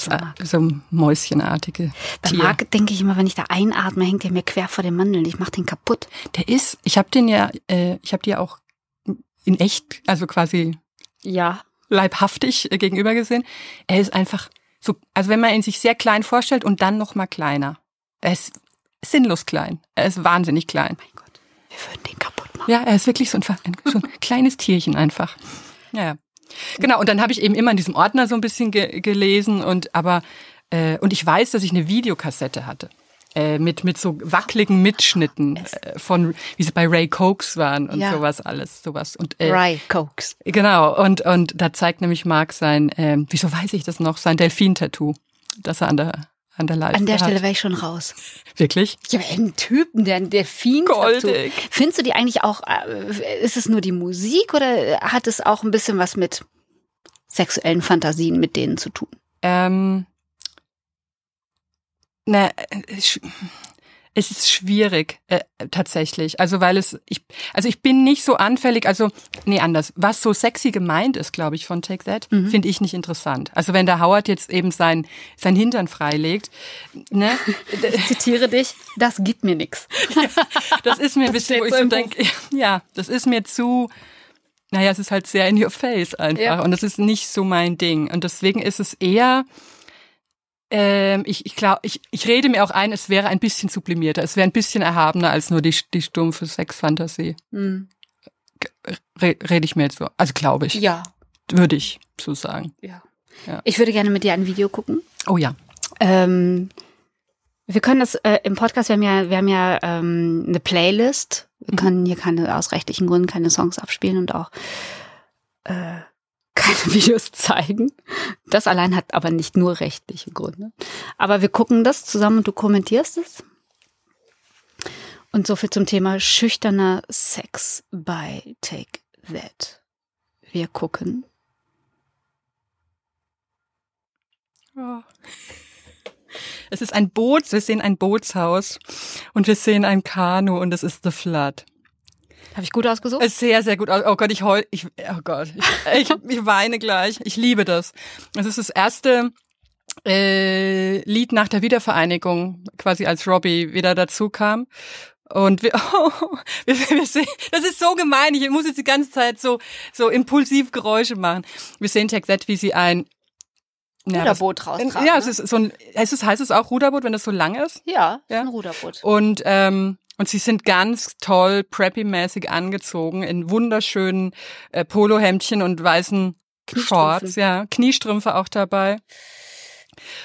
so 0.42 0.68
mäuschenartige 0.90 1.92
Bei 2.23 2.30
Tier. 2.30 2.38
Marc 2.38 2.71
denke 2.71 2.92
ich 2.95 3.00
immer, 3.00 3.16
wenn 3.16 3.26
ich 3.26 3.35
da 3.35 3.45
einatme, 3.49 4.04
hängt 4.04 4.23
der 4.25 4.33
mir 4.33 4.42
quer 4.42 4.68
vor 4.68 4.83
den 4.83 4.95
Mandeln. 4.97 5.25
Ich 5.26 5.38
mach 5.38 5.50
den 5.50 5.66
kaputt. 5.66 6.09
Der 6.37 6.49
ist, 6.49 6.78
ich 6.85 6.97
habe 6.99 7.11
den 7.11 7.28
ja, 7.28 7.50
äh, 7.68 7.97
ich 8.02 8.12
habe 8.12 8.23
dir 8.23 8.40
auch 8.40 8.59
in 9.45 9.59
echt, 9.61 10.02
also 10.06 10.26
quasi 10.26 10.78
Ja. 11.23 11.62
leibhaftig 11.88 12.71
äh, 12.73 12.78
gegenüber 12.78 13.14
gesehen. 13.14 13.45
Er 13.87 14.00
ist 14.00 14.12
einfach 14.14 14.49
so, 14.80 14.97
also 15.14 15.28
wenn 15.30 15.40
man 15.40 15.52
ihn 15.54 15.62
sich 15.62 15.78
sehr 15.80 15.95
klein 15.95 16.23
vorstellt 16.23 16.64
und 16.64 16.80
dann 16.83 16.97
noch 16.99 17.14
mal 17.14 17.26
kleiner. 17.26 17.78
Er 18.21 18.33
ist 18.33 18.52
sinnlos 19.04 19.47
klein. 19.47 19.80
Er 19.95 20.06
ist 20.06 20.23
wahnsinnig 20.25 20.66
klein. 20.66 20.97
Mein 20.99 21.09
Gott, 21.14 21.40
wir 21.68 21.78
würden 21.92 22.02
den 22.04 22.18
kaputt 22.18 22.56
machen. 22.59 22.71
Ja, 22.71 22.83
er 22.83 22.95
ist 22.97 23.06
wirklich 23.06 23.30
so 23.30 23.38
ein, 23.38 23.45
ein, 23.64 23.76
so 23.85 23.99
ein 23.99 24.09
kleines 24.21 24.56
Tierchen 24.56 24.97
einfach. 24.97 25.37
Ja, 25.92 26.02
ja. 26.04 26.14
Genau, 26.78 27.00
und 27.00 27.08
dann 27.08 27.20
habe 27.20 27.32
ich 27.32 27.42
eben 27.42 27.54
immer 27.54 27.70
in 27.70 27.76
diesem 27.76 27.94
Ordner 27.94 28.26
so 28.26 28.34
ein 28.34 28.40
bisschen 28.40 28.70
ge 28.70 29.00
gelesen 29.00 29.62
und 29.62 29.94
aber 29.94 30.22
äh, 30.70 30.98
und 30.98 31.12
ich 31.12 31.24
weiß, 31.24 31.52
dass 31.52 31.62
ich 31.62 31.70
eine 31.70 31.88
Videokassette 31.88 32.66
hatte. 32.66 32.88
Äh, 33.34 33.58
mit, 33.58 33.84
mit 33.84 33.98
so 33.98 34.18
wackeligen 34.22 34.80
Mitschnitten 34.80 35.56
äh, 35.58 35.98
von, 35.98 36.34
wie 36.56 36.62
sie 36.62 36.70
bei 36.72 36.86
Ray 36.88 37.06
Cokes 37.06 37.58
waren 37.58 37.86
und 37.90 38.00
Ja. 38.00 38.12
sowas 38.12 38.40
alles, 38.40 38.82
sowas. 38.82 39.14
Und 39.14 39.38
äh, 39.38 39.52
Rye 39.52 39.78
Cokes. 39.90 40.38
Genau, 40.46 40.98
und, 40.98 41.20
und 41.20 41.52
da 41.54 41.70
zeigt 41.70 42.00
nämlich 42.00 42.24
Mark 42.24 42.54
sein, 42.54 42.90
ähm, 42.96 43.26
wieso 43.28 43.52
weiß 43.52 43.74
ich 43.74 43.84
das 43.84 44.00
noch, 44.00 44.16
sein 44.16 44.38
Delfin-Tattoo, 44.38 45.12
das 45.58 45.82
er 45.82 45.88
an 45.88 45.98
der, 45.98 46.12
an 46.56 46.66
der 46.66 46.76
Leiste 46.76 46.98
An 46.98 47.06
der 47.06 47.16
hat. 47.16 47.22
Stelle 47.22 47.42
wäre 47.42 47.52
ich 47.52 47.60
schon 47.60 47.75
raus. 47.75 48.14
Wirklich? 48.56 48.98
Ja, 49.10 49.20
aber 49.20 49.28
einen 49.30 49.56
Typen, 49.56 50.04
der 50.04 50.16
ein 50.16 50.30
Delfin 50.30 50.84
Goldig. 50.86 51.52
Findest 51.70 51.98
du 51.98 52.02
die 52.02 52.12
eigentlich 52.12 52.42
auch, 52.42 52.62
äh, 52.66 53.42
ist 53.42 53.56
es 53.56 53.68
nur 53.68 53.80
die 53.80 53.92
Musik 53.92 54.54
oder 54.54 55.00
hat 55.00 55.26
es 55.26 55.40
auch 55.40 55.62
ein 55.62 55.70
bisschen 55.70 55.98
was 55.98 56.16
mit 56.16 56.44
sexuellen 57.28 57.82
Fantasien 57.82 58.40
mit 58.40 58.56
denen 58.56 58.78
zu 58.78 58.90
tun? 58.90 59.08
Ähm, 59.42 60.06
na, 62.25 62.48
äh, 62.48 63.00
es 64.18 64.30
ist 64.30 64.50
schwierig 64.50 65.18
äh, 65.28 65.40
tatsächlich, 65.70 66.40
also 66.40 66.61
weil 66.61 66.76
es 66.78 66.99
ich 67.08 67.23
also 67.52 67.68
ich 67.68 67.82
bin 67.82 68.02
nicht 68.02 68.25
so 68.25 68.37
anfällig, 68.37 68.87
also 68.87 69.11
nee 69.44 69.61
anders, 69.61 69.92
was 69.94 70.23
so 70.23 70.32
sexy 70.32 70.70
gemeint 70.70 71.16
ist, 71.16 71.32
glaube 71.32 71.54
ich 71.56 71.66
von 71.66 71.82
Take 71.82 72.04
That, 72.04 72.26
Mhm. 72.30 72.49
finde 72.50 72.68
ich 72.68 72.80
nicht 72.80 72.94
interessant. 72.94 73.50
Also 73.54 73.73
wenn 73.75 73.85
der 73.87 74.00
Howard 74.00 74.26
jetzt 74.28 74.50
eben 74.50 74.70
sein 74.70 75.06
sein 75.37 75.54
Hintern 75.54 75.87
freilegt, 75.87 76.50
ne, 77.11 77.30
Ich 77.94 78.06
zitiere 78.06 78.49
dich, 78.49 78.75
das 78.96 79.16
gibt 79.20 79.44
mir 79.44 79.54
nix. 79.54 79.87
das 80.82 80.99
ist 80.99 81.16
mir 81.16 81.26
ein 81.26 81.32
bisschen, 81.32 81.61
wo 81.61 81.64
ich 81.66 81.75
so 81.75 81.85
denke, 81.85 82.25
ja, 82.52 82.82
das 82.94 83.08
ist 83.08 83.26
mir 83.26 83.44
zu 83.44 83.88
naja, 84.73 84.90
es 84.90 84.99
ist 84.99 85.11
halt 85.12 85.26
sehr 85.28 85.46
in 85.49 85.62
your 85.62 85.70
face 85.70 86.14
einfach 86.14 86.42
Ja. 86.42 86.61
und 86.62 86.70
das 86.73 86.82
ist 86.82 86.99
nicht 86.99 87.28
so 87.28 87.44
mein 87.44 87.78
Ding 87.78 88.11
und 88.12 88.25
deswegen 88.25 88.61
ist 88.61 88.80
es 88.80 88.94
eher 88.94 89.44
ähm, 90.70 91.23
ich, 91.26 91.46
ich 91.46 91.56
glaube, 91.56 91.80
ich, 91.82 92.00
ich 92.11 92.26
rede 92.26 92.49
mir 92.49 92.64
auch 92.64 92.70
ein, 92.70 92.92
es 92.92 93.08
wäre 93.08 93.28
ein 93.28 93.38
bisschen 93.38 93.68
sublimierter, 93.68 94.23
es 94.23 94.37
wäre 94.37 94.46
ein 94.46 94.52
bisschen 94.52 94.82
erhabener 94.82 95.30
als 95.30 95.50
nur 95.50 95.62
die, 95.62 95.75
die 95.94 96.02
stumpfe 96.02 96.46
Sexfantasie. 96.46 97.37
Hm. 97.52 97.88
Re, 99.20 99.37
rede 99.49 99.64
ich 99.64 99.76
mir 99.76 99.85
jetzt 99.85 99.99
so. 99.99 100.08
Also 100.16 100.32
glaube 100.35 100.66
ich, 100.66 100.75
Ja, 100.75 101.02
würde 101.50 101.76
ich 101.76 102.00
so 102.20 102.35
sagen. 102.35 102.73
ja, 102.80 103.02
Ja. 103.46 103.61
Ich 103.64 103.78
würde 103.78 103.92
gerne 103.92 104.11
mit 104.11 104.25
dir 104.25 104.32
ein 104.32 104.46
Video 104.46 104.68
gucken. 104.68 105.02
Oh 105.26 105.37
ja. 105.37 105.54
Ähm, 106.00 106.70
wir 107.66 107.80
können 107.80 108.00
das 108.00 108.14
äh, 108.16 108.38
im 108.44 108.54
Podcast, 108.54 108.88
wir 108.88 108.94
haben 108.94 109.02
ja, 109.02 109.28
wir 109.30 109.37
haben 109.37 109.49
ja 109.49 109.78
ähm, 109.82 110.44
eine 110.49 110.61
Playlist. 110.61 111.49
Wir 111.58 111.76
können 111.76 112.06
hier 112.06 112.16
keine, 112.16 112.56
aus 112.56 112.73
rechtlichen 112.73 113.06
Gründen 113.06 113.26
keine 113.26 113.50
Songs 113.50 113.78
abspielen 113.78 114.18
und 114.18 114.35
auch 114.35 114.50
äh, 115.64 115.96
keine 116.56 116.86
Videos 116.94 117.30
zeigen. 117.30 117.92
Das 118.46 118.66
allein 118.66 118.96
hat 118.96 119.14
aber 119.14 119.30
nicht 119.30 119.56
nur 119.56 119.78
rechtliche 119.78 120.32
Gründe. 120.32 120.72
Aber 121.16 121.40
wir 121.40 121.48
gucken 121.48 121.84
das 121.84 122.04
zusammen 122.04 122.38
und 122.38 122.48
du 122.48 122.52
kommentierst 122.52 123.18
es. 123.18 123.44
Und 125.30 125.46
so 125.46 125.54
viel 125.54 125.70
zum 125.70 125.86
Thema 125.86 126.18
schüchterner 126.18 127.02
Sex 127.08 127.84
bei 127.92 128.56
Take 128.60 129.00
That. 129.32 129.82
Wir 130.50 130.66
gucken. 130.66 131.26
Oh. 134.76 135.02
Es 136.70 136.82
ist 136.82 136.92
ein 136.92 137.10
Boot, 137.10 137.50
wir 137.52 137.60
sehen 137.60 137.80
ein 137.80 137.96
Bootshaus 137.96 138.78
und 139.34 139.46
wir 139.46 139.56
sehen 139.56 139.84
ein 139.84 140.02
Kanu 140.02 140.58
und 140.58 140.72
es 140.75 140.82
ist 140.82 141.02
The 141.04 141.10
Flood. 141.10 141.64
Habe 142.52 142.62
ich 142.62 142.72
gut 142.72 142.86
ausgesucht? 142.86 143.28
Sehr, 143.30 143.62
sehr 143.62 143.76
gut. 143.76 143.90
Oh 143.90 144.16
Gott, 144.16 144.32
ich 144.32 144.42
heul, 144.42 144.66
ich, 144.70 144.86
oh 144.86 145.20
Gott, 145.22 145.48
ich, 145.94 146.10
ich, 146.10 146.10
ich 146.28 146.46
weine 146.46 146.78
gleich. 146.78 147.18
Ich 147.24 147.36
liebe 147.36 147.64
das. 147.64 147.92
Es 148.36 148.46
ist 148.46 148.58
das 148.58 148.70
erste 148.70 149.30
äh, 150.06 150.98
Lied 151.02 151.32
nach 151.32 151.48
der 151.48 151.62
Wiedervereinigung, 151.62 152.64
quasi 152.78 153.06
als 153.06 153.26
Robbie 153.26 153.72
wieder 153.72 153.94
dazu 153.94 154.30
kam. 154.30 154.66
Und 155.28 155.62
wir, 155.62 155.72
oh, 155.92 156.36
wir, 156.66 156.74
wir 156.74 157.06
sehen, 157.06 157.26
das 157.50 157.64
ist 157.64 157.78
so 157.78 157.94
gemein. 157.94 158.34
Ich 158.34 158.48
muss 158.50 158.66
jetzt 158.66 158.78
die 158.78 158.84
ganze 158.84 159.10
Zeit 159.10 159.40
so, 159.40 159.58
so 159.92 160.08
impulsiv 160.08 160.70
Geräusche 160.72 161.16
machen. 161.16 161.44
Wir 161.80 161.88
sehen 161.88 162.08
Texette, 162.08 162.46
wie 162.48 162.56
sie 162.56 162.74
ein 162.74 163.06
ja, 164.06 164.20
Ruderboot 164.20 164.66
raustragen. 164.66 165.06
Ja, 165.06 165.14
ne? 165.14 165.18
es 165.18 165.26
ist 165.26 165.48
so 165.48 165.56
ein, 165.56 165.72
heißt 165.96 166.12
es, 166.12 166.22
heißt 166.22 166.40
es 166.40 166.52
auch 166.52 166.70
Ruderboot, 166.70 167.02
wenn 167.02 167.12
das 167.12 167.24
so 167.24 167.32
lang 167.32 167.56
ist? 167.56 167.82
ja, 167.86 168.20
Ja. 168.28 168.40
ein 168.40 168.48
Ruderboot. 168.48 169.02
Und, 169.02 169.42
ähm, 169.44 169.98
und 170.18 170.28
sie 170.28 170.38
sind 170.38 170.64
ganz 170.64 171.16
toll 171.20 171.64
preppy-mäßig 171.70 172.49
angezogen 172.49 173.23
in 173.23 173.50
wunderschönen 173.50 174.32
äh, 174.73 174.85
Polohemdchen 174.85 175.62
und 175.62 175.82
weißen 175.82 176.35
Shorts, 176.75 177.37
ja, 177.37 177.66
Kniestrümpfe 177.70 178.35
auch 178.35 178.49
dabei. 178.49 178.99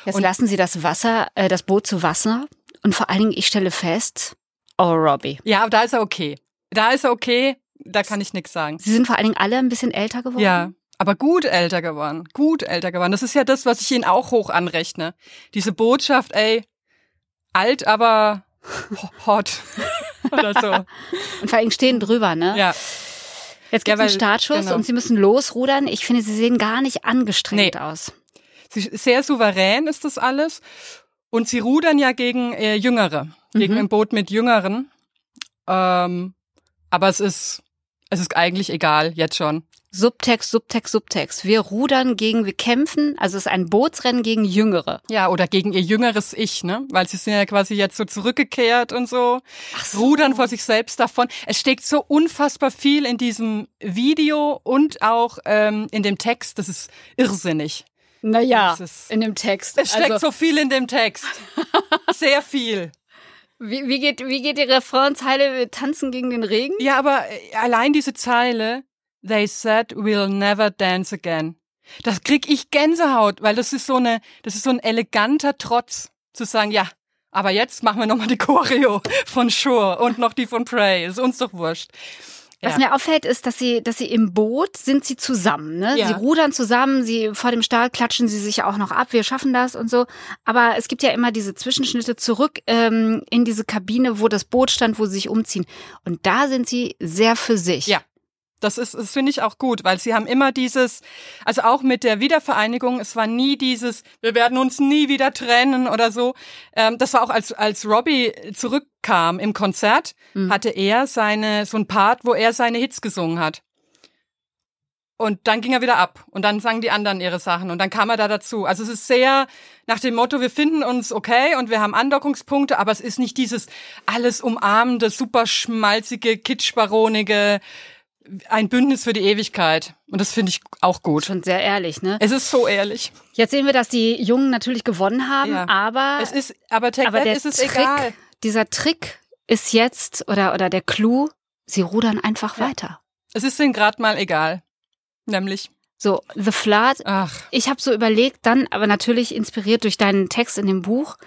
Jetzt 0.06 0.16
Und- 0.16 0.22
lassen 0.22 0.48
sie 0.48 0.58
das 0.58 0.84
Wasser, 0.84 1.28
äh, 1.36 1.48
das 1.48 1.64
Boot 1.64 1.88
zu 1.88 2.04
Wasser. 2.04 2.48
Und 2.84 2.96
vor 2.96 3.10
allen 3.10 3.20
Dingen, 3.20 3.34
ich 3.36 3.46
stelle 3.48 3.70
fest, 3.72 4.36
oh 4.78 4.92
Robbie. 4.94 5.40
Ja, 5.44 5.68
da 5.70 5.82
ist 5.84 5.94
er 5.94 6.02
okay. 6.02 6.40
Da 6.72 6.92
ist 6.92 7.04
er 7.04 7.12
okay, 7.12 7.58
da 7.76 8.02
kann 8.02 8.22
ich 8.22 8.34
nichts 8.34 8.54
sagen. 8.54 8.80
Sie 8.80 8.92
sind 8.92 9.06
vor 9.06 9.18
allen 9.18 9.26
Dingen 9.26 9.38
alle 9.38 9.58
ein 9.58 9.70
bisschen 9.70 9.92
älter 9.92 10.24
geworden. 10.24 10.40
Ja, 10.42 10.72
aber 10.98 11.16
gut 11.16 11.46
älter 11.46 11.82
geworden, 11.82 12.24
gut 12.34 12.64
älter 12.64 12.92
geworden. 12.92 13.12
Das 13.12 13.24
ist 13.24 13.36
ja 13.36 13.44
das, 13.44 13.66
was 13.66 13.82
ich 13.82 13.92
ihnen 13.92 14.04
auch 14.04 14.32
hoch 14.32 14.50
anrechne. 14.50 15.14
Diese 15.54 15.72
Botschaft, 15.74 16.32
ey, 16.34 16.64
alt, 17.54 17.86
aber 17.86 18.46
hot 19.26 19.52
oder 20.32 20.54
so. 20.60 20.72
Und 21.42 21.50
vor 21.50 21.60
Dingen 21.60 21.72
stehen 21.72 22.00
drüber, 22.00 22.36
ne? 22.36 22.56
Ja, 22.58 22.74
Jetzt 23.72 23.88
Ja, 23.88 23.94
gibt 23.96 23.96
es 23.96 24.00
weil- 24.00 24.08
einen 24.10 24.16
Startschuss 24.20 24.66
genau. 24.66 24.76
und 24.76 24.86
sie 24.86 24.92
müssen 24.94 25.16
losrudern. 25.16 25.88
Ich 25.88 26.06
finde, 26.06 26.22
sie 26.22 26.36
sehen 26.36 26.58
gar 26.58 26.82
nicht 26.82 27.06
angestrengt 27.06 27.76
Nee. 27.76 27.80
aus. 27.80 28.12
sie, 28.70 28.82
sehr 28.82 29.24
souverän 29.24 29.88
ist 29.88 30.04
das 30.04 30.18
alles. 30.18 30.62
Und 31.30 31.48
sie 31.48 31.60
rudern 31.60 31.98
ja 31.98 32.12
gegen 32.12 32.52
äh, 32.54 32.76
Jüngere, 32.76 33.28
gegen 33.54 33.74
Mhm. 33.76 33.80
ein 33.80 33.90
Boot 33.90 34.12
mit 34.12 34.30
Jüngeren. 34.30 34.92
Ähm, 35.68 36.34
aber 36.90 37.08
es 37.08 37.22
ist, 37.22 37.64
es 38.10 38.20
ist 38.20 38.36
eigentlich 38.36 38.70
egal, 38.70 39.14
jetzt 39.14 39.38
schon. 39.38 39.64
Subtext, 39.94 40.50
Subtext, 40.52 40.92
Subtext. 40.94 41.44
Wir 41.46 41.60
rudern 41.60 42.16
gegen, 42.16 42.46
wir 42.46 42.54
kämpfen. 42.54 43.16
Also 43.20 43.36
es 43.38 43.46
ist 43.46 43.52
ein 43.52 43.66
Bootsrennen 43.70 44.24
gegen 44.24 44.46
Jüngere. 44.46 45.02
Ja, 45.10 45.28
oder 45.28 45.48
gegen 45.48 45.74
ihr 45.74 45.82
jüngeres 45.82 46.32
Ich, 46.34 46.64
ne? 46.64 46.88
Weil 46.92 47.08
sie 47.10 47.18
sind 47.18 47.34
ja 47.34 47.46
quasi 47.46 47.74
jetzt 47.74 47.98
so 47.98 48.06
zurückgekehrt 48.06 48.94
und 48.94 49.10
so. 49.10 49.42
So. 49.84 50.00
Rudern 50.00 50.34
vor 50.36 50.48
sich 50.48 50.64
selbst 50.64 51.00
davon. 51.02 51.28
Es 51.46 51.60
steckt 51.60 51.86
so 51.86 52.04
unfassbar 52.08 52.72
viel 52.72 53.06
in 53.06 53.18
diesem 53.18 53.68
Video 53.82 54.62
und 54.64 55.02
auch 55.02 55.40
ähm, 55.46 55.88
in 55.92 56.04
dem 56.04 56.18
Text. 56.18 56.58
Das 56.58 56.70
ist 56.70 56.90
irrsinnig. 57.18 57.84
Naja, 58.22 58.78
ist- 58.80 59.12
in 59.12 59.20
dem 59.20 59.36
Text. 59.36 59.78
Es 59.78 59.90
steckt 59.92 60.12
also, 60.12 60.28
so 60.28 60.32
viel 60.32 60.58
in 60.58 60.70
dem 60.70 60.88
Text. 60.88 61.26
Sehr 62.14 62.42
viel. 62.42 62.92
wie, 63.60 63.88
wie, 63.90 64.00
geht, 64.00 64.26
wie 64.26 64.42
geht 64.42 64.58
die 64.58 64.62
Refrainzeile? 64.64 65.58
Wir 65.58 65.70
tanzen 65.70 66.12
gegen 66.12 66.30
den 66.30 66.44
Regen? 66.44 66.76
Ja, 66.80 66.98
aber 66.98 67.26
äh, 67.30 67.56
allein 67.58 67.92
diese 67.94 68.14
Zeile, 68.14 68.84
they 69.28 69.48
said 69.48 69.94
we'll 69.96 70.28
never 70.28 70.70
dance 70.70 71.14
again. 71.14 71.56
Das 72.04 72.22
krieg 72.22 72.50
ich 72.50 72.72
Gänsehaut, 72.72 73.42
weil 73.42 73.56
das 73.56 73.74
ist 73.74 73.86
so 73.86 73.96
eine, 73.98 74.22
das 74.44 74.56
ist 74.56 74.64
so 74.64 74.70
ein 74.70 74.80
eleganter 74.80 75.58
Trotz 75.58 76.10
zu 76.34 76.46
sagen, 76.46 76.72
ja, 76.72 76.88
aber 77.32 77.50
jetzt 77.52 77.84
machen 77.84 78.00
wir 78.00 78.06
nochmal 78.06 78.28
die 78.28 78.38
Choreo 78.38 79.02
von 79.26 79.50
Sure 79.50 80.00
und 80.00 80.18
noch 80.18 80.34
die 80.34 80.46
von 80.46 80.66
Prey. 80.66 81.06
Ist 81.06 81.20
uns 81.20 81.38
doch 81.38 81.54
wurscht. 81.54 81.90
Was 82.64 82.74
Ja. 82.74 82.78
mir 82.90 82.94
auffällt, 82.96 83.26
ist, 83.26 83.48
dass 83.48 83.58
sie, 83.58 83.82
dass 83.82 83.98
sie 83.98 84.06
im 84.06 84.34
Boot 84.34 84.78
sind 84.78 85.04
sie 85.04 85.16
zusammen. 85.16 85.80
Ne? 85.80 85.98
Ja. 85.98 86.08
Sie 86.10 86.14
rudern 86.14 86.52
zusammen, 86.52 87.04
sie 87.04 87.32
vor 87.34 87.50
dem 87.50 87.64
Start 87.64 87.92
klatschen 87.92 88.28
sie 88.28 88.38
sich 88.38 88.64
auch 88.64 88.78
noch 88.78 88.92
ab. 88.92 89.08
Wir 89.12 89.24
schaffen 89.24 89.52
das 89.52 89.76
und 89.76 89.90
so. 89.90 90.06
Aber 90.46 90.76
es 90.78 90.88
gibt 90.88 91.02
ja 91.02 91.10
immer 91.10 91.32
diese 91.32 91.56
Zwischenschnitte 91.56 92.16
zurück 92.18 92.60
ähm, 92.68 93.24
in 93.32 93.46
diese 93.46 93.64
Kabine, 93.64 94.20
wo 94.20 94.28
das 94.28 94.44
Boot 94.46 94.70
stand, 94.70 95.00
wo 95.00 95.06
sie 95.08 95.14
sich 95.14 95.30
umziehen. 95.30 95.66
Und 96.06 96.24
da 96.28 96.48
sind 96.48 96.70
sie 96.70 96.96
sehr 97.00 97.36
für 97.36 97.58
sich. 97.58 97.88
Ja. 97.88 98.02
Das 98.62 98.78
ist, 98.78 98.94
das 98.94 99.12
finde 99.12 99.30
ich 99.32 99.42
auch 99.42 99.58
gut, 99.58 99.84
weil 99.84 100.00
sie 100.00 100.14
haben 100.14 100.28
immer 100.28 100.52
dieses, 100.52 101.02
also 101.46 101.64
auch 101.64 101.82
mit 101.82 102.04
der 102.04 102.20
Wiedervereinigung, 102.20 103.00
es 103.00 103.16
war 103.16 103.28
nie 103.28 103.58
dieses, 103.58 104.04
wir 104.22 104.36
werden 104.36 104.58
uns 104.58 104.80
nie 104.80 105.10
wieder 105.10 105.34
trennen 105.34 105.88
oder 105.88 106.12
so. 106.12 106.34
Ähm, 106.76 106.98
das 106.98 107.14
war 107.14 107.24
auch 107.24 107.30
als, 107.30 107.52
als 107.52 107.86
Robbie 107.86 108.32
zurückkam 108.56 109.40
im 109.40 109.54
Konzert, 109.54 110.14
Mhm. 110.34 110.52
hatte 110.52 110.70
er 110.70 111.08
seine, 111.08 111.66
so 111.66 111.76
ein 111.78 111.88
Part, 111.88 112.22
wo 112.24 112.34
er 112.34 112.54
seine 112.54 112.78
Hits 112.78 113.02
gesungen 113.02 113.40
hat. 113.40 113.62
Und 115.18 115.42
dann 115.44 115.62
ging 115.62 115.74
er 115.74 115.82
wieder 115.82 115.98
ab 115.98 116.26
und 116.32 116.42
dann 116.44 116.60
sangen 116.60 116.82
die 116.82 116.90
anderen 116.90 117.22
ihre 117.22 117.40
Sachen 117.40 117.70
und 117.70 117.78
dann 117.78 117.92
kam 117.92 118.10
er 118.10 118.18
da 118.18 118.28
dazu. 118.28 118.66
Also 118.66 118.82
es 118.82 118.90
ist 118.90 119.06
sehr 119.06 119.46
nach 119.86 120.00
dem 120.00 120.16
Motto, 120.16 120.42
wir 120.42 120.50
finden 120.50 120.82
uns 120.84 121.12
okay 121.12 121.56
und 121.60 121.70
wir 121.70 121.80
haben 121.80 121.94
Andockungspunkte, 121.94 122.80
aber 122.80 122.92
es 122.92 123.02
ist 123.02 123.20
nicht 123.20 123.38
dieses 123.38 123.68
alles 124.08 124.42
umarmende, 124.42 125.12
super 125.12 125.46
schmalzige, 125.46 126.40
kitschbaronige, 126.40 127.60
ein 128.50 128.70
Bündnis 128.70 129.04
für 129.04 129.14
die 129.14 129.22
Ewigkeit. 129.22 129.94
Und 130.10 130.20
das 130.22 130.32
finde 130.32 130.50
ich 130.50 130.62
auch 130.82 131.02
gut. 131.04 131.26
Schon 131.26 131.44
sehr 131.44 131.62
ehrlich, 131.62 132.02
ne? 132.02 132.18
Es 132.22 132.32
ist 132.32 132.50
so 132.50 132.68
ehrlich. 132.68 133.12
Jetzt 133.34 133.52
sehen 133.52 133.66
wir, 133.66 133.74
dass 133.74 133.90
die 133.90 134.22
Jungen 134.22 134.50
natürlich 134.50 134.84
gewonnen 134.84 135.30
haben, 135.30 135.54
Ja. 135.54 135.68
aber, 135.68 136.20
Es 136.22 136.32
ist, 136.32 136.56
aber 136.70 136.92
Take 136.92 137.08
aber 137.08 137.22
der 137.22 137.36
ist 137.36 137.46
es 137.46 137.58
Trick, 137.58 137.76
egal. 137.76 138.14
dieser 138.44 138.70
Trick 138.70 139.20
ist 139.48 139.74
jetzt, 139.74 140.28
oder, 140.30 140.54
oder 140.54 140.70
der 140.70 140.82
Clou, 140.82 141.30
sie 141.66 141.82
rudern 141.82 142.20
einfach 142.20 142.58
Ja. 142.58 142.70
weiter. 142.70 143.00
Es 143.34 143.44
ist 143.44 143.60
denen 143.60 143.74
gerade 143.74 144.02
mal 144.02 144.18
egal. 144.18 144.62
Nämlich, 145.26 145.70
So, 145.98 146.22
The 146.36 146.52
Flood, 146.52 146.98
ach, 147.06 147.32
ich 147.52 147.70
habe 147.70 147.82
so 147.82 147.94
überlegt, 147.94 148.40
dann, 148.46 148.68
aber 148.72 148.88
natürlich 148.88 149.36
inspiriert 149.36 149.84
durch 149.84 149.98
deinen 149.98 150.30
Text 150.30 150.58
in 150.58 150.66
dem 150.68 150.82
Buch, 150.82 151.18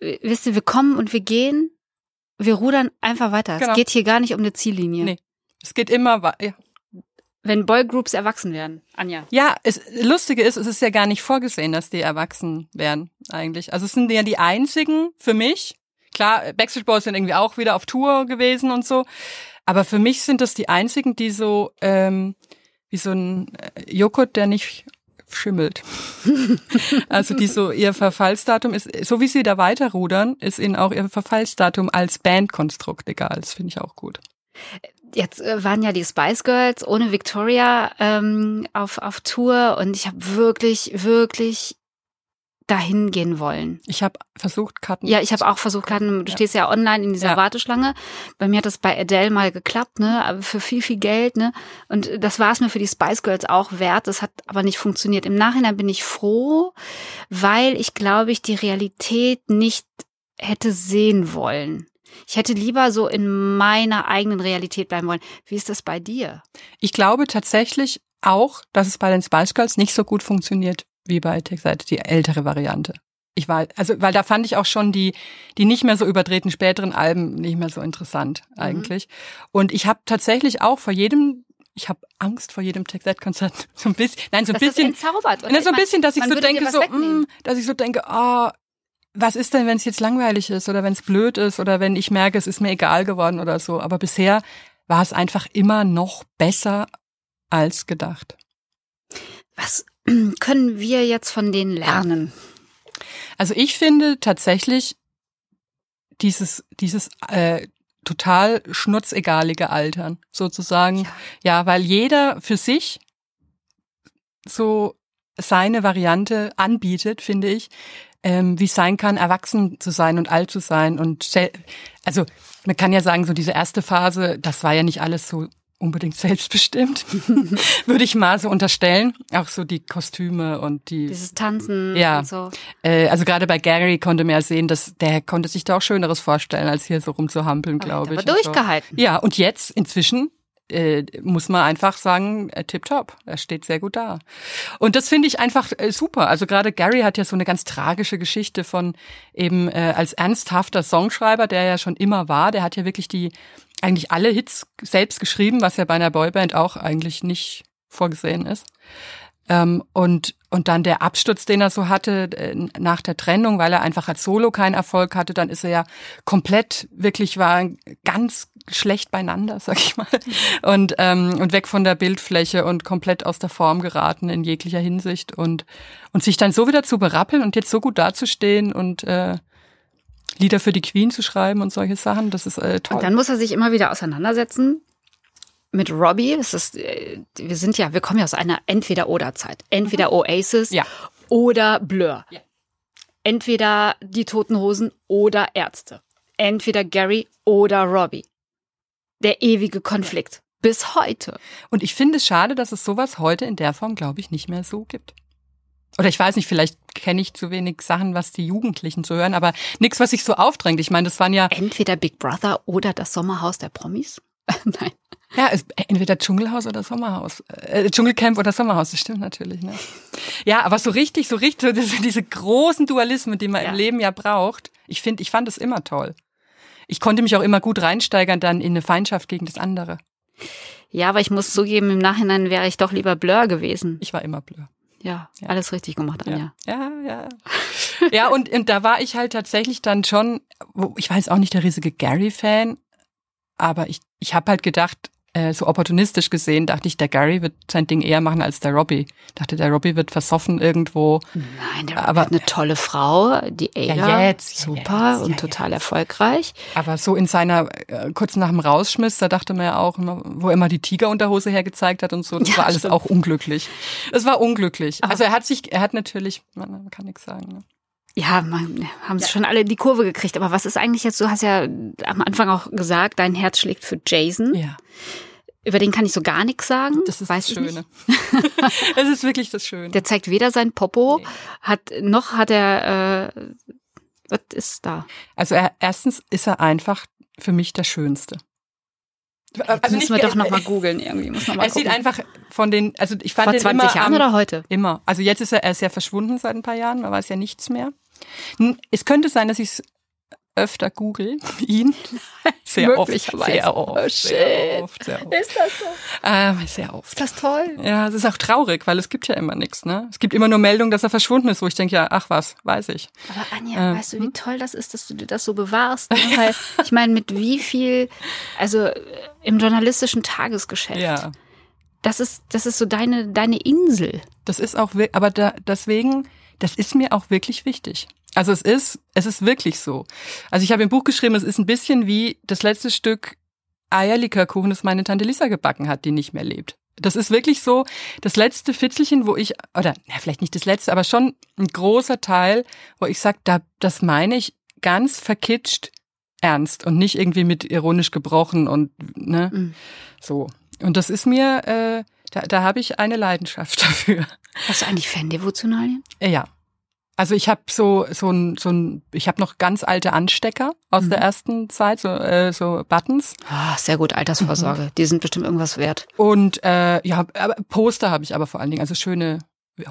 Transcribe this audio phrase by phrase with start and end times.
[0.00, 1.70] wisst ihr, wir kommen und wir gehen,
[2.38, 3.58] wir rudern einfach weiter.
[3.58, 3.70] Genau.
[3.70, 5.04] Es geht hier gar nicht um eine Ziellinie.
[5.04, 5.18] Nee.
[5.66, 6.54] Es geht immer weiter.
[7.42, 9.26] Wenn Boygroups erwachsen werden, Anja.
[9.30, 13.72] Ja, es Lustige ist, es ist ja gar nicht vorgesehen, dass die erwachsen werden eigentlich.
[13.72, 15.76] Also es sind ja die einzigen für mich.
[16.14, 19.04] Klar, Backstreet Boys sind irgendwie auch wieder auf Tour gewesen und so.
[19.64, 22.34] Aber für mich sind das die einzigen, die so ähm,
[22.90, 24.84] wie so ein äh, Joghurt, der nicht
[25.28, 25.82] schimmelt.
[27.08, 31.08] also die so ihr Verfallsdatum ist, so wie sie da weiterrudern, ist ihnen auch ihr
[31.08, 33.38] Verfallsdatum als Bandkonstrukt egal.
[33.40, 34.20] Das finde ich auch gut.
[35.14, 40.06] Jetzt äh, waren ja die Spice Girls ohne Victoria ähm, auf, auf Tour und ich
[40.06, 41.76] habe wirklich, wirklich
[42.68, 43.80] dahin gehen wollen.
[43.86, 45.06] Ich habe versucht, Karten.
[45.06, 46.36] Ja, ich habe auch versucht, Karten, du Ja.
[46.36, 47.36] stehst ja online in dieser Ja.
[47.36, 47.94] Warteschlange.
[48.38, 51.52] Bei mir hat das bei Adele mal geklappt, ne, aber für viel, viel Geld, ne.
[51.88, 54.08] Und das war es mir für die Spice Girls auch wert.
[54.08, 55.26] Das hat aber nicht funktioniert.
[55.26, 56.72] Im Nachhinein bin ich froh,
[57.30, 59.86] weil ich glaube, ich die Realität nicht
[60.36, 61.86] hätte sehen wollen.
[62.28, 65.20] Ich hätte lieber so in meiner eigenen Realität bleiben wollen.
[65.46, 66.42] Wie ist das bei dir?
[66.80, 71.20] Ich glaube tatsächlich auch, dass es bei den Spice Girls nicht so gut funktioniert wie
[71.20, 72.94] bei That, die ältere Variante.
[73.38, 75.12] Ich war, also, weil da fand ich auch schon die,
[75.58, 78.62] die nicht mehr so überdrehten späteren Alben nicht mehr so interessant Mhm.
[78.62, 79.08] eigentlich.
[79.52, 83.52] Und ich habe tatsächlich auch vor jedem, ich habe Angst vor jedem Take That Konzert,
[83.74, 85.56] so ein bisschen, nein, so ein Das ist bisschen, entzaubert, oder?
[85.56, 87.20] Ich so ein bisschen, dass ich so denke, so, wegnehmen.
[87.20, 88.52] mm, dass ich so denke, ah,
[89.16, 91.96] was ist denn, wenn es jetzt langweilig ist oder wenn es blöd ist oder wenn
[91.96, 93.80] ich merke, es ist mir egal geworden oder so.
[93.80, 94.42] Aber bisher
[94.86, 96.86] war es einfach immer noch besser
[97.50, 98.36] als gedacht.
[99.56, 99.84] Was
[100.40, 102.32] können wir jetzt von denen lernen?
[103.38, 104.96] Also ich finde tatsächlich
[106.20, 107.66] dieses, dieses äh,
[108.04, 111.06] total schnurzegalige Altern sozusagen.
[111.42, 111.66] Ja.
[111.66, 113.00] weil jeder für sich
[114.48, 114.96] so
[115.38, 117.68] seine Variante anbietet, finde ich,
[118.26, 121.30] ähm, wie es sein kann, erwachsen zu sein und alt zu sein und
[122.04, 122.24] also
[122.66, 125.46] Man kann ja sagen, so diese erste Phase, das war ja nicht alles so
[125.78, 127.04] unbedingt selbstbestimmt,
[127.86, 129.12] würde ich mal so unterstellen.
[129.32, 131.06] Auch so die Kostüme und die.
[131.06, 132.18] Dieses Tanzen Ja.
[132.20, 132.50] und so.
[132.82, 135.82] Äh, also gerade bei Gary konnte man ja sehen, dass der konnte sich da auch
[135.82, 138.18] Schöneres vorstellen, als hier so rumzuhampeln, glaube ich.
[138.20, 138.42] Aber und so.
[138.42, 138.98] durchgehalten.
[138.98, 140.30] Ja, und jetzt inzwischen
[140.70, 143.16] äh, muss man einfach sagen, äh, tipptopp.
[143.24, 144.18] Er steht sehr gut da.
[144.78, 146.28] Und das finde ich einfach äh, super.
[146.28, 148.94] Also gerade Gary hat ja so eine ganz tragische Geschichte von
[149.32, 152.50] eben äh, als ernsthafter Songschreiber, der ja schon immer war.
[152.50, 153.32] Der hat ja wirklich die
[153.82, 158.66] eigentlich alle Hits selbst geschrieben, was ja bei einer Boyband auch eigentlich nicht vorgesehen ist.
[159.48, 163.72] Ähm, und, und dann der Absturz, den er so hatte äh, nach der Trennung, weil
[163.72, 165.84] er einfach als Solo keinen Erfolg hatte, dann ist er ja
[166.24, 167.68] komplett, wirklich war
[168.04, 170.06] ganz schlecht beieinander, sag ich mal.
[170.62, 174.80] Und, ähm, und weg von der Bildfläche und komplett aus der Form geraten in jeglicher
[174.80, 175.36] Hinsicht.
[175.36, 175.64] Und,
[176.12, 179.36] und sich dann so wieder zu berappeln und jetzt so gut dazustehen und äh,
[180.38, 182.96] Lieder für die Queen zu schreiben und solche Sachen, das ist äh, toll.
[182.96, 184.82] Und dann muss er sich immer wieder auseinandersetzen
[185.76, 186.32] mit Robbie.
[186.32, 189.64] Es ist, äh, wir sind ja, wir kommen ja aus einer Entweder-Oder-Zeit.
[189.70, 190.76] Entweder Oasis Mhm.
[190.76, 190.86] Ja.
[191.28, 192.24] oder Blur.
[192.30, 192.40] Ja.
[193.22, 196.00] Entweder die Toten Hosen oder Ärzte.
[196.36, 198.24] Entweder Gary oder Robbie.
[199.20, 200.42] Der ewige Konflikt.
[200.62, 201.38] Bis heute.
[201.70, 204.48] Und ich finde es schade, dass es sowas heute in der Form, glaube ich, nicht
[204.48, 205.14] mehr so gibt.
[205.98, 209.32] Oder ich weiß nicht, vielleicht kenne ich zu wenig Sachen, was die Jugendlichen zu hören,
[209.34, 210.78] aber nichts, was sich so aufdrängt.
[210.80, 214.20] Ich meine, das waren ja, Entweder Big Brother oder das Sommerhaus der Promis.
[214.64, 214.92] Nein.
[215.36, 217.40] ja, es, entweder Dschungelhaus oder Sommerhaus.
[217.48, 219.62] Äh, Dschungelcamp oder Sommerhaus, das stimmt natürlich.
[219.62, 219.74] Ne?
[220.44, 223.70] Ja, aber so richtig, so richtig, so diese, diese großen Dualismen, die man Ja.
[223.70, 224.70] im Leben ja braucht.
[224.86, 226.14] Ich finde, ich fand es immer toll.
[226.88, 229.98] Ich konnte mich auch immer gut reinsteigern dann in eine Feindschaft gegen das andere.
[230.90, 233.98] Ja, aber ich muss zugeben, im Nachhinein wäre ich doch lieber Blur gewesen.
[234.00, 234.66] Ich war immer blöd.
[235.02, 236.52] Ja, alles richtig gemacht, Anja.
[236.66, 237.28] Ja, ja.
[238.12, 240.40] Ja, und, und da war ich halt tatsächlich dann schon,
[240.96, 242.76] ich war jetzt auch nicht der riesige Gary-Fan,
[243.58, 247.52] aber ich, ich habe halt gedacht, äh, so opportunistisch gesehen, dachte ich, der Gary wird
[247.70, 249.06] sein Ding eher machen als der Robbie.
[249.34, 251.20] Dachte, der Robbie wird versoffen irgendwo.
[251.34, 254.22] Nein, der Aber- hat eine tolle Frau, die Ada.
[254.22, 256.54] jetzt, ja, super jetzt, und ja, total erfolgreich.
[256.74, 260.22] Aber so in seiner, äh, kurz nach dem Rausschmiss, da dachte man ja auch, immer,
[260.24, 262.94] wo er immer die Tigerunterhose hergezeigt hat und so, das Ja, war alles stimmt.
[262.94, 263.68] auch unglücklich.
[264.12, 265.04] Es war unglücklich.
[265.04, 267.46] Aber- Also er hat sich, er hat natürlich, man, man kann nichts sagen.
[267.52, 267.58] Ne?
[268.18, 270.36] Ja, man, haben sie schon alle die Kurve gekriegt.
[270.36, 273.84] Aber was ist eigentlich jetzt, du hast ja am Anfang auch gesagt, dein Herz schlägt
[273.84, 274.54] für Jason.
[274.54, 274.76] Ja.
[275.64, 277.02] Über den kann ich so gar nichts sagen.
[277.06, 277.54] Das ist Weiß das.
[277.54, 277.84] Schöne.
[278.96, 279.90] es ist wirklich das Schöne.
[279.90, 281.26] Der zeigt weder sein Popo, Nee.
[281.60, 283.42] hat noch hat er äh,
[284.28, 285.06] was ist da?
[285.34, 287.06] Also er, erstens ist er einfach
[287.38, 288.38] für mich der Schönste.
[289.56, 291.30] Jetzt müssen wir doch noch mal googeln irgendwie.
[291.30, 291.96] Muss noch mal Er sieht gucken.
[291.96, 294.64] einfach von den, also ich fand vor den 20 immer Jahren am, oder heute?
[294.68, 295.02] Immer.
[295.06, 297.36] Also jetzt ist er, er ist ja verschwunden seit ein paar Jahren, man weiß ja
[297.36, 297.90] nichts mehr.
[298.90, 299.82] Es könnte sein, dass ich es
[300.58, 301.94] öfter google, ihn.
[302.64, 303.12] Sehr oft.
[303.12, 303.90] Sehr oft.
[303.98, 305.04] Oh, sehr oft.
[305.04, 305.34] Sehr oft.
[305.34, 305.84] Ist das so?
[306.22, 307.08] Ähm, sehr oft.
[307.08, 307.76] Ist das toll?
[307.82, 310.06] Ja, es ist auch traurig, weil es gibt ja immer nichts, ne?
[310.10, 312.54] Es gibt immer nur Meldungen, dass er verschwunden ist, wo ich denke, ja, ach was,
[312.64, 313.10] weiß ich.
[313.28, 316.10] Aber Anja, Ähm, weißt du, wie toll das ist, dass du dir das so bewahrst?
[316.10, 316.18] Ne?
[316.36, 318.08] Weil ich meine, mit wie viel,
[318.58, 318.98] also äh,
[319.42, 321.32] im journalistischen Tagesgeschäft, Ja.
[322.00, 324.22] das ist, das ist so deine, deine Insel.
[324.46, 326.26] Das ist auch, aber da, deswegen,
[326.58, 328.08] das ist mir auch wirklich wichtig.
[328.34, 330.04] Also es ist, es ist wirklich so.
[330.50, 333.36] Also ich habe im Buch geschrieben, es ist ein bisschen wie das letzte Stück
[333.90, 336.76] Eierlikörkuchen, das meine Tante Lisa gebacken hat, die nicht mehr lebt.
[336.96, 337.84] Das ist wirklich so
[338.22, 342.20] das letzte Fitzelchen, wo ich, oder na, vielleicht nicht das letzte, aber schon ein großer
[342.20, 342.64] Teil,
[342.98, 345.92] wo ich sage, da, das meine ich ganz verkitscht
[346.40, 349.74] ernst und nicht irgendwie mit ironisch gebrochen und ne, Mhm.
[350.20, 350.48] so.
[350.82, 354.26] Und das ist mir, äh, da, da habe ich eine Leidenschaft dafür.
[354.68, 356.02] Hast du eigentlich Fan-Devotionalien?
[356.20, 356.44] Äh, Ja.
[357.18, 361.04] Also ich habe so so ein so ein ich habe noch ganz alte Anstecker aus
[361.04, 361.10] Mhm.
[361.10, 364.90] der ersten Zeit so äh, so Buttons Ah, sehr gut, Altersvorsorge.
[364.98, 366.06] Die sind bestimmt irgendwas wert.
[366.18, 369.38] und äh, ja aber Poster habe ich aber vor allen Dingen also schöne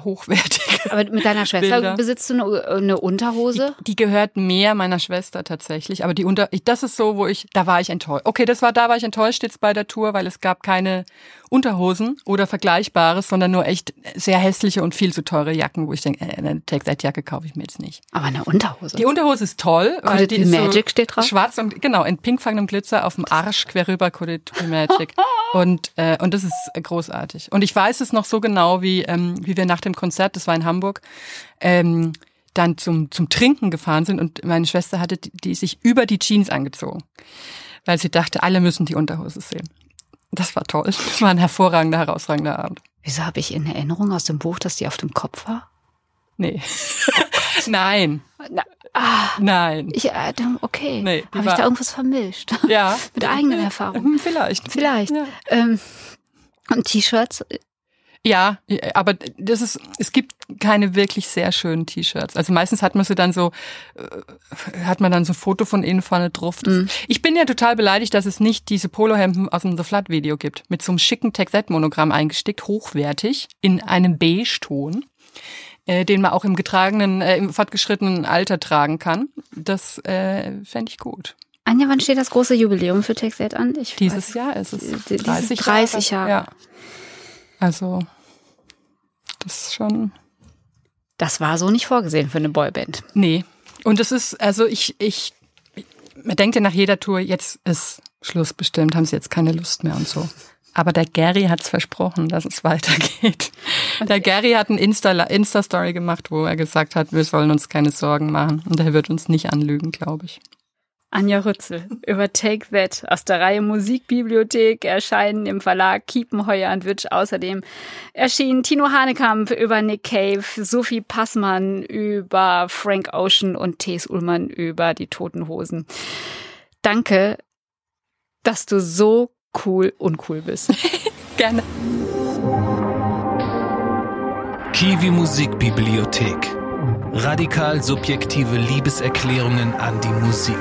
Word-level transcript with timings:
hochwertige. 0.04 0.90
Aber 0.90 1.04
mit 1.10 1.24
deiner 1.24 1.46
Schwester 1.46 1.76
Bilder. 1.80 1.94
besitzt 1.94 2.28
du 2.30 2.34
eine, 2.34 2.68
eine 2.68 3.00
Unterhose? 3.00 3.74
Die 3.86 3.96
gehört 3.96 4.36
mehr 4.36 4.74
meiner 4.74 4.98
Schwester 4.98 5.44
tatsächlich, 5.44 6.04
aber 6.04 6.14
die 6.14 6.24
unter 6.24 6.48
ich- 6.52 6.64
das 6.64 6.82
ist 6.82 6.96
so, 6.96 7.16
wo 7.16 7.26
ich 7.26 7.46
da 7.52 7.66
war 7.66 7.80
ich 7.80 7.90
enttäuscht. 7.90 8.22
Okay, 8.24 8.44
das 8.44 8.62
war 8.62 8.72
da 8.72 8.88
war 8.88 8.96
ich 8.96 9.04
enttäuscht 9.04 9.42
jetzt 9.42 9.60
bei 9.60 9.72
der 9.72 9.86
Tour, 9.86 10.12
weil 10.14 10.26
es 10.26 10.40
gab 10.40 10.62
keine 10.62 11.04
Unterhosen 11.48 12.18
oder 12.24 12.46
vergleichbares, 12.46 13.28
sondern 13.28 13.52
nur 13.52 13.66
echt 13.66 13.94
sehr 14.16 14.38
hässliche 14.38 14.82
und 14.82 14.94
viel 14.96 15.12
zu 15.12 15.22
teure 15.22 15.52
Jacken, 15.52 15.86
wo 15.86 15.92
ich 15.92 16.00
denke, 16.00 16.24
äh, 16.24 16.36
eine 16.36 16.64
Take-That-Jacke 16.66 17.22
kaufe 17.22 17.46
ich 17.46 17.54
mir 17.54 17.62
jetzt 17.62 17.78
nicht. 17.80 18.02
Aber 18.10 18.24
eine 18.26 18.44
Unterhose. 18.44 18.96
Die 18.96 19.04
Unterhose 19.04 19.44
ist 19.44 19.60
toll, 19.60 19.96
weil 20.02 20.18
Could 20.18 20.30
die 20.32 20.36
ist 20.36 20.50
magic 20.50 20.86
so 20.86 20.90
steht 20.90 21.14
drauf? 21.16 21.24
schwarz 21.24 21.58
und 21.58 21.80
genau 21.80 22.02
in 22.04 22.18
pinkfangendem 22.18 22.66
Glitzer 22.66 23.06
auf 23.06 23.14
dem 23.14 23.24
Arsch 23.30 23.66
quer 23.66 23.86
rüber 23.86 24.10
Could 24.10 24.30
it 24.30 24.52
be 24.58 24.64
magic 24.66 25.14
und 25.52 25.92
äh, 25.96 26.18
und 26.20 26.34
das 26.34 26.42
ist 26.42 26.52
großartig. 26.82 27.52
Und 27.52 27.62
ich 27.62 27.74
weiß 27.74 28.00
es 28.00 28.12
noch 28.12 28.24
so 28.24 28.40
genau 28.40 28.82
wie 28.82 29.02
ähm, 29.02 29.34
wie 29.46 29.56
wir 29.56 29.66
nach 29.66 29.75
dem 29.80 29.94
Konzert, 29.94 30.36
das 30.36 30.46
war 30.46 30.54
in 30.54 30.64
Hamburg, 30.64 31.00
ähm, 31.60 32.12
dann 32.54 32.78
zum 32.78 33.10
zum 33.10 33.28
Trinken 33.28 33.70
gefahren 33.70 34.04
sind 34.04 34.20
und 34.20 34.44
meine 34.44 34.66
Schwester 34.66 35.00
hatte 35.00 35.16
die, 35.16 35.30
die 35.30 35.54
sich 35.54 35.78
über 35.82 36.06
die 36.06 36.18
Jeans 36.18 36.50
angezogen, 36.50 37.02
weil 37.84 37.98
sie 37.98 38.10
dachte, 38.10 38.42
alle 38.42 38.60
müssen 38.60 38.86
die 38.86 38.94
Unterhose 38.94 39.40
sehen. 39.40 39.68
Das 40.32 40.56
war 40.56 40.64
toll. 40.64 40.84
Das 40.84 41.20
war 41.22 41.30
ein 41.30 41.38
hervorragender, 41.38 41.98
herausragender 41.98 42.58
Abend. 42.58 42.80
Wieso 43.02 43.24
habe 43.24 43.40
ich 43.40 43.54
in 43.54 43.66
Erinnerung 43.66 44.12
aus 44.12 44.24
dem 44.24 44.38
Buch, 44.38 44.58
dass 44.58 44.76
die 44.76 44.86
auf 44.86 44.96
dem 44.96 45.14
Kopf 45.14 45.46
war? 45.46 45.70
Nee. 46.36 46.60
Nein. 47.66 48.20
Na, 48.50 48.62
ah, 48.92 49.30
Nein. 49.38 49.90
ich, 49.92 50.10
äh, 50.10 50.34
okay. 50.60 51.02
Nee, 51.02 51.24
Habe 51.32 51.48
ich 51.48 51.54
da 51.54 51.62
irgendwas 51.64 51.90
vermischt? 51.90 52.52
Ja. 52.68 52.98
Mit 53.14 53.24
eigenen 53.24 53.60
Erfahrungen. 53.60 54.04
Hm, 54.04 54.18
Vielleicht. 54.18 54.70
Vielleicht. 54.70 55.12
Ja. 55.12 55.26
Ähm, 55.48 55.80
und 56.70 56.84
T-Shirts? 56.84 57.44
Ja, 58.26 58.58
aber 58.94 59.14
das 59.38 59.60
ist, 59.60 59.78
es 59.98 60.10
gibt 60.12 60.32
keine 60.60 60.94
wirklich 60.96 61.28
sehr 61.28 61.52
schönen 61.52 61.86
T-Shirts. 61.86 62.36
Also 62.36 62.52
meistens 62.52 62.82
hat 62.82 62.94
man 62.96 63.04
sie 63.04 63.14
dann 63.14 63.32
so, 63.32 63.52
äh, 63.94 64.84
hat 64.84 65.00
man 65.00 65.12
dann 65.12 65.24
so 65.24 65.32
ein 65.32 65.36
Foto 65.36 65.64
von 65.64 65.84
ihnen 65.84 66.02
vorne 66.02 66.30
drauf. 66.30 66.60
Mhm. 66.66 66.88
Ich 67.06 67.22
bin 67.22 67.36
ja 67.36 67.44
total 67.44 67.76
beleidigt, 67.76 68.14
dass 68.14 68.26
es 68.26 68.40
nicht 68.40 68.68
diese 68.68 68.88
Polohemden 68.88 69.48
aus 69.48 69.62
dem 69.62 69.76
The 69.76 69.84
Flood 69.84 70.08
Video 70.08 70.36
gibt. 70.36 70.64
Mit 70.68 70.82
so 70.82 70.90
einem 70.92 70.98
schicken 70.98 71.32
Take-That-Monogramm 71.32 72.10
eingestickt, 72.10 72.66
hochwertig, 72.66 73.46
in 73.60 73.80
einem 73.82 74.18
Beige-Ton, 74.18 75.04
äh, 75.86 76.04
den 76.04 76.20
man 76.20 76.32
auch 76.32 76.44
im 76.44 76.56
getragenen, 76.56 77.22
äh, 77.22 77.36
im 77.36 77.52
fortgeschrittenen 77.52 78.24
Alter 78.24 78.58
tragen 78.58 78.98
kann. 78.98 79.28
Das 79.54 79.98
äh, 79.98 80.52
fände 80.64 80.90
ich 80.90 80.98
gut. 80.98 81.36
Anja, 81.64 81.88
wann 81.88 82.00
steht 82.00 82.18
das 82.18 82.30
große 82.30 82.54
Jubiläum 82.54 83.02
für 83.04 83.14
That 83.14 83.54
an? 83.54 83.74
Ich 83.80 83.94
Dieses 83.96 84.30
weiß- 84.30 84.36
Jahr 84.36 84.56
ist 84.56 84.72
es 84.72 84.80
Dieses 84.80 85.22
30 85.24 85.58
30 85.60 86.10
Jahre. 86.10 86.30
Ja. 86.30 86.46
Also, 87.58 88.00
das 89.46 89.68
ist 89.68 89.74
schon... 89.74 90.12
Das 91.18 91.40
war 91.40 91.56
so 91.56 91.70
nicht 91.70 91.86
vorgesehen 91.86 92.28
für 92.28 92.36
eine 92.36 92.50
Boyband. 92.50 93.02
Nee. 93.14 93.44
Und 93.84 94.00
es 94.00 94.12
ist, 94.12 94.38
also 94.38 94.66
ich, 94.66 94.94
ich, 94.98 95.32
man 96.22 96.36
denkt 96.36 96.56
ja 96.56 96.60
nach 96.60 96.74
jeder 96.74 97.00
Tour, 97.00 97.20
jetzt 97.20 97.58
ist 97.64 98.02
Schluss 98.20 98.52
bestimmt, 98.52 98.94
haben 98.94 99.06
sie 99.06 99.16
jetzt 99.16 99.30
keine 99.30 99.52
Lust 99.52 99.82
mehr 99.82 99.96
und 99.96 100.06
so. 100.06 100.28
Aber 100.74 100.92
der 100.92 101.06
Gary 101.06 101.44
hat's 101.44 101.70
versprochen, 101.70 102.28
dass 102.28 102.44
es 102.44 102.62
weitergeht. 102.64 103.50
Der 104.06 104.20
Gary 104.20 104.52
hat 104.52 104.68
ein 104.68 104.78
Insta- 104.78 105.26
Insta-Story 105.26 105.94
gemacht, 105.94 106.30
wo 106.30 106.44
er 106.44 106.56
gesagt 106.56 106.96
hat, 106.96 107.12
wir 107.12 107.24
sollen 107.24 107.50
uns 107.50 107.70
keine 107.70 107.92
Sorgen 107.92 108.30
machen. 108.30 108.62
Und 108.68 108.78
er 108.78 108.92
wird 108.92 109.08
uns 109.08 109.30
nicht 109.30 109.50
anlügen, 109.54 109.92
glaube 109.92 110.26
ich. 110.26 110.40
Anja 111.10 111.38
Rützel 111.38 111.86
über 112.06 112.32
Take 112.32 112.66
That 112.72 113.04
aus 113.08 113.24
der 113.24 113.40
Reihe 113.40 113.62
Musikbibliothek 113.62 114.84
erscheinen 114.84 115.46
im 115.46 115.60
Verlag 115.60 116.06
Kiepenheuer 116.06 116.72
und 116.72 116.84
Witsch. 116.84 117.06
Außerdem 117.10 117.62
erschienen 118.12 118.62
Tino 118.62 118.90
Hanekamp 118.90 119.50
über 119.50 119.82
Nick 119.82 120.02
Cave, 120.02 120.42
Sophie 120.56 121.00
Passmann 121.00 121.82
über 121.82 122.66
Frank 122.68 123.14
Ocean 123.14 123.56
und 123.56 123.78
Thes 123.78 124.06
Ullmann 124.06 124.48
über 124.48 124.94
die 124.94 125.06
Toten 125.06 125.48
Hosen. 125.48 125.86
Danke, 126.82 127.38
dass 128.42 128.66
du 128.66 128.80
so 128.80 129.30
cool 129.64 129.92
uncool 129.98 130.42
bist. 130.42 130.72
Gerne. 131.36 131.62
Kiwi 134.72 135.10
Musikbibliothek. 135.10 136.54
Radikal 137.12 137.82
subjektive 137.82 138.56
Liebeserklärungen 138.56 139.72
an 139.74 139.98
die 140.02 140.26
Musik. 140.26 140.58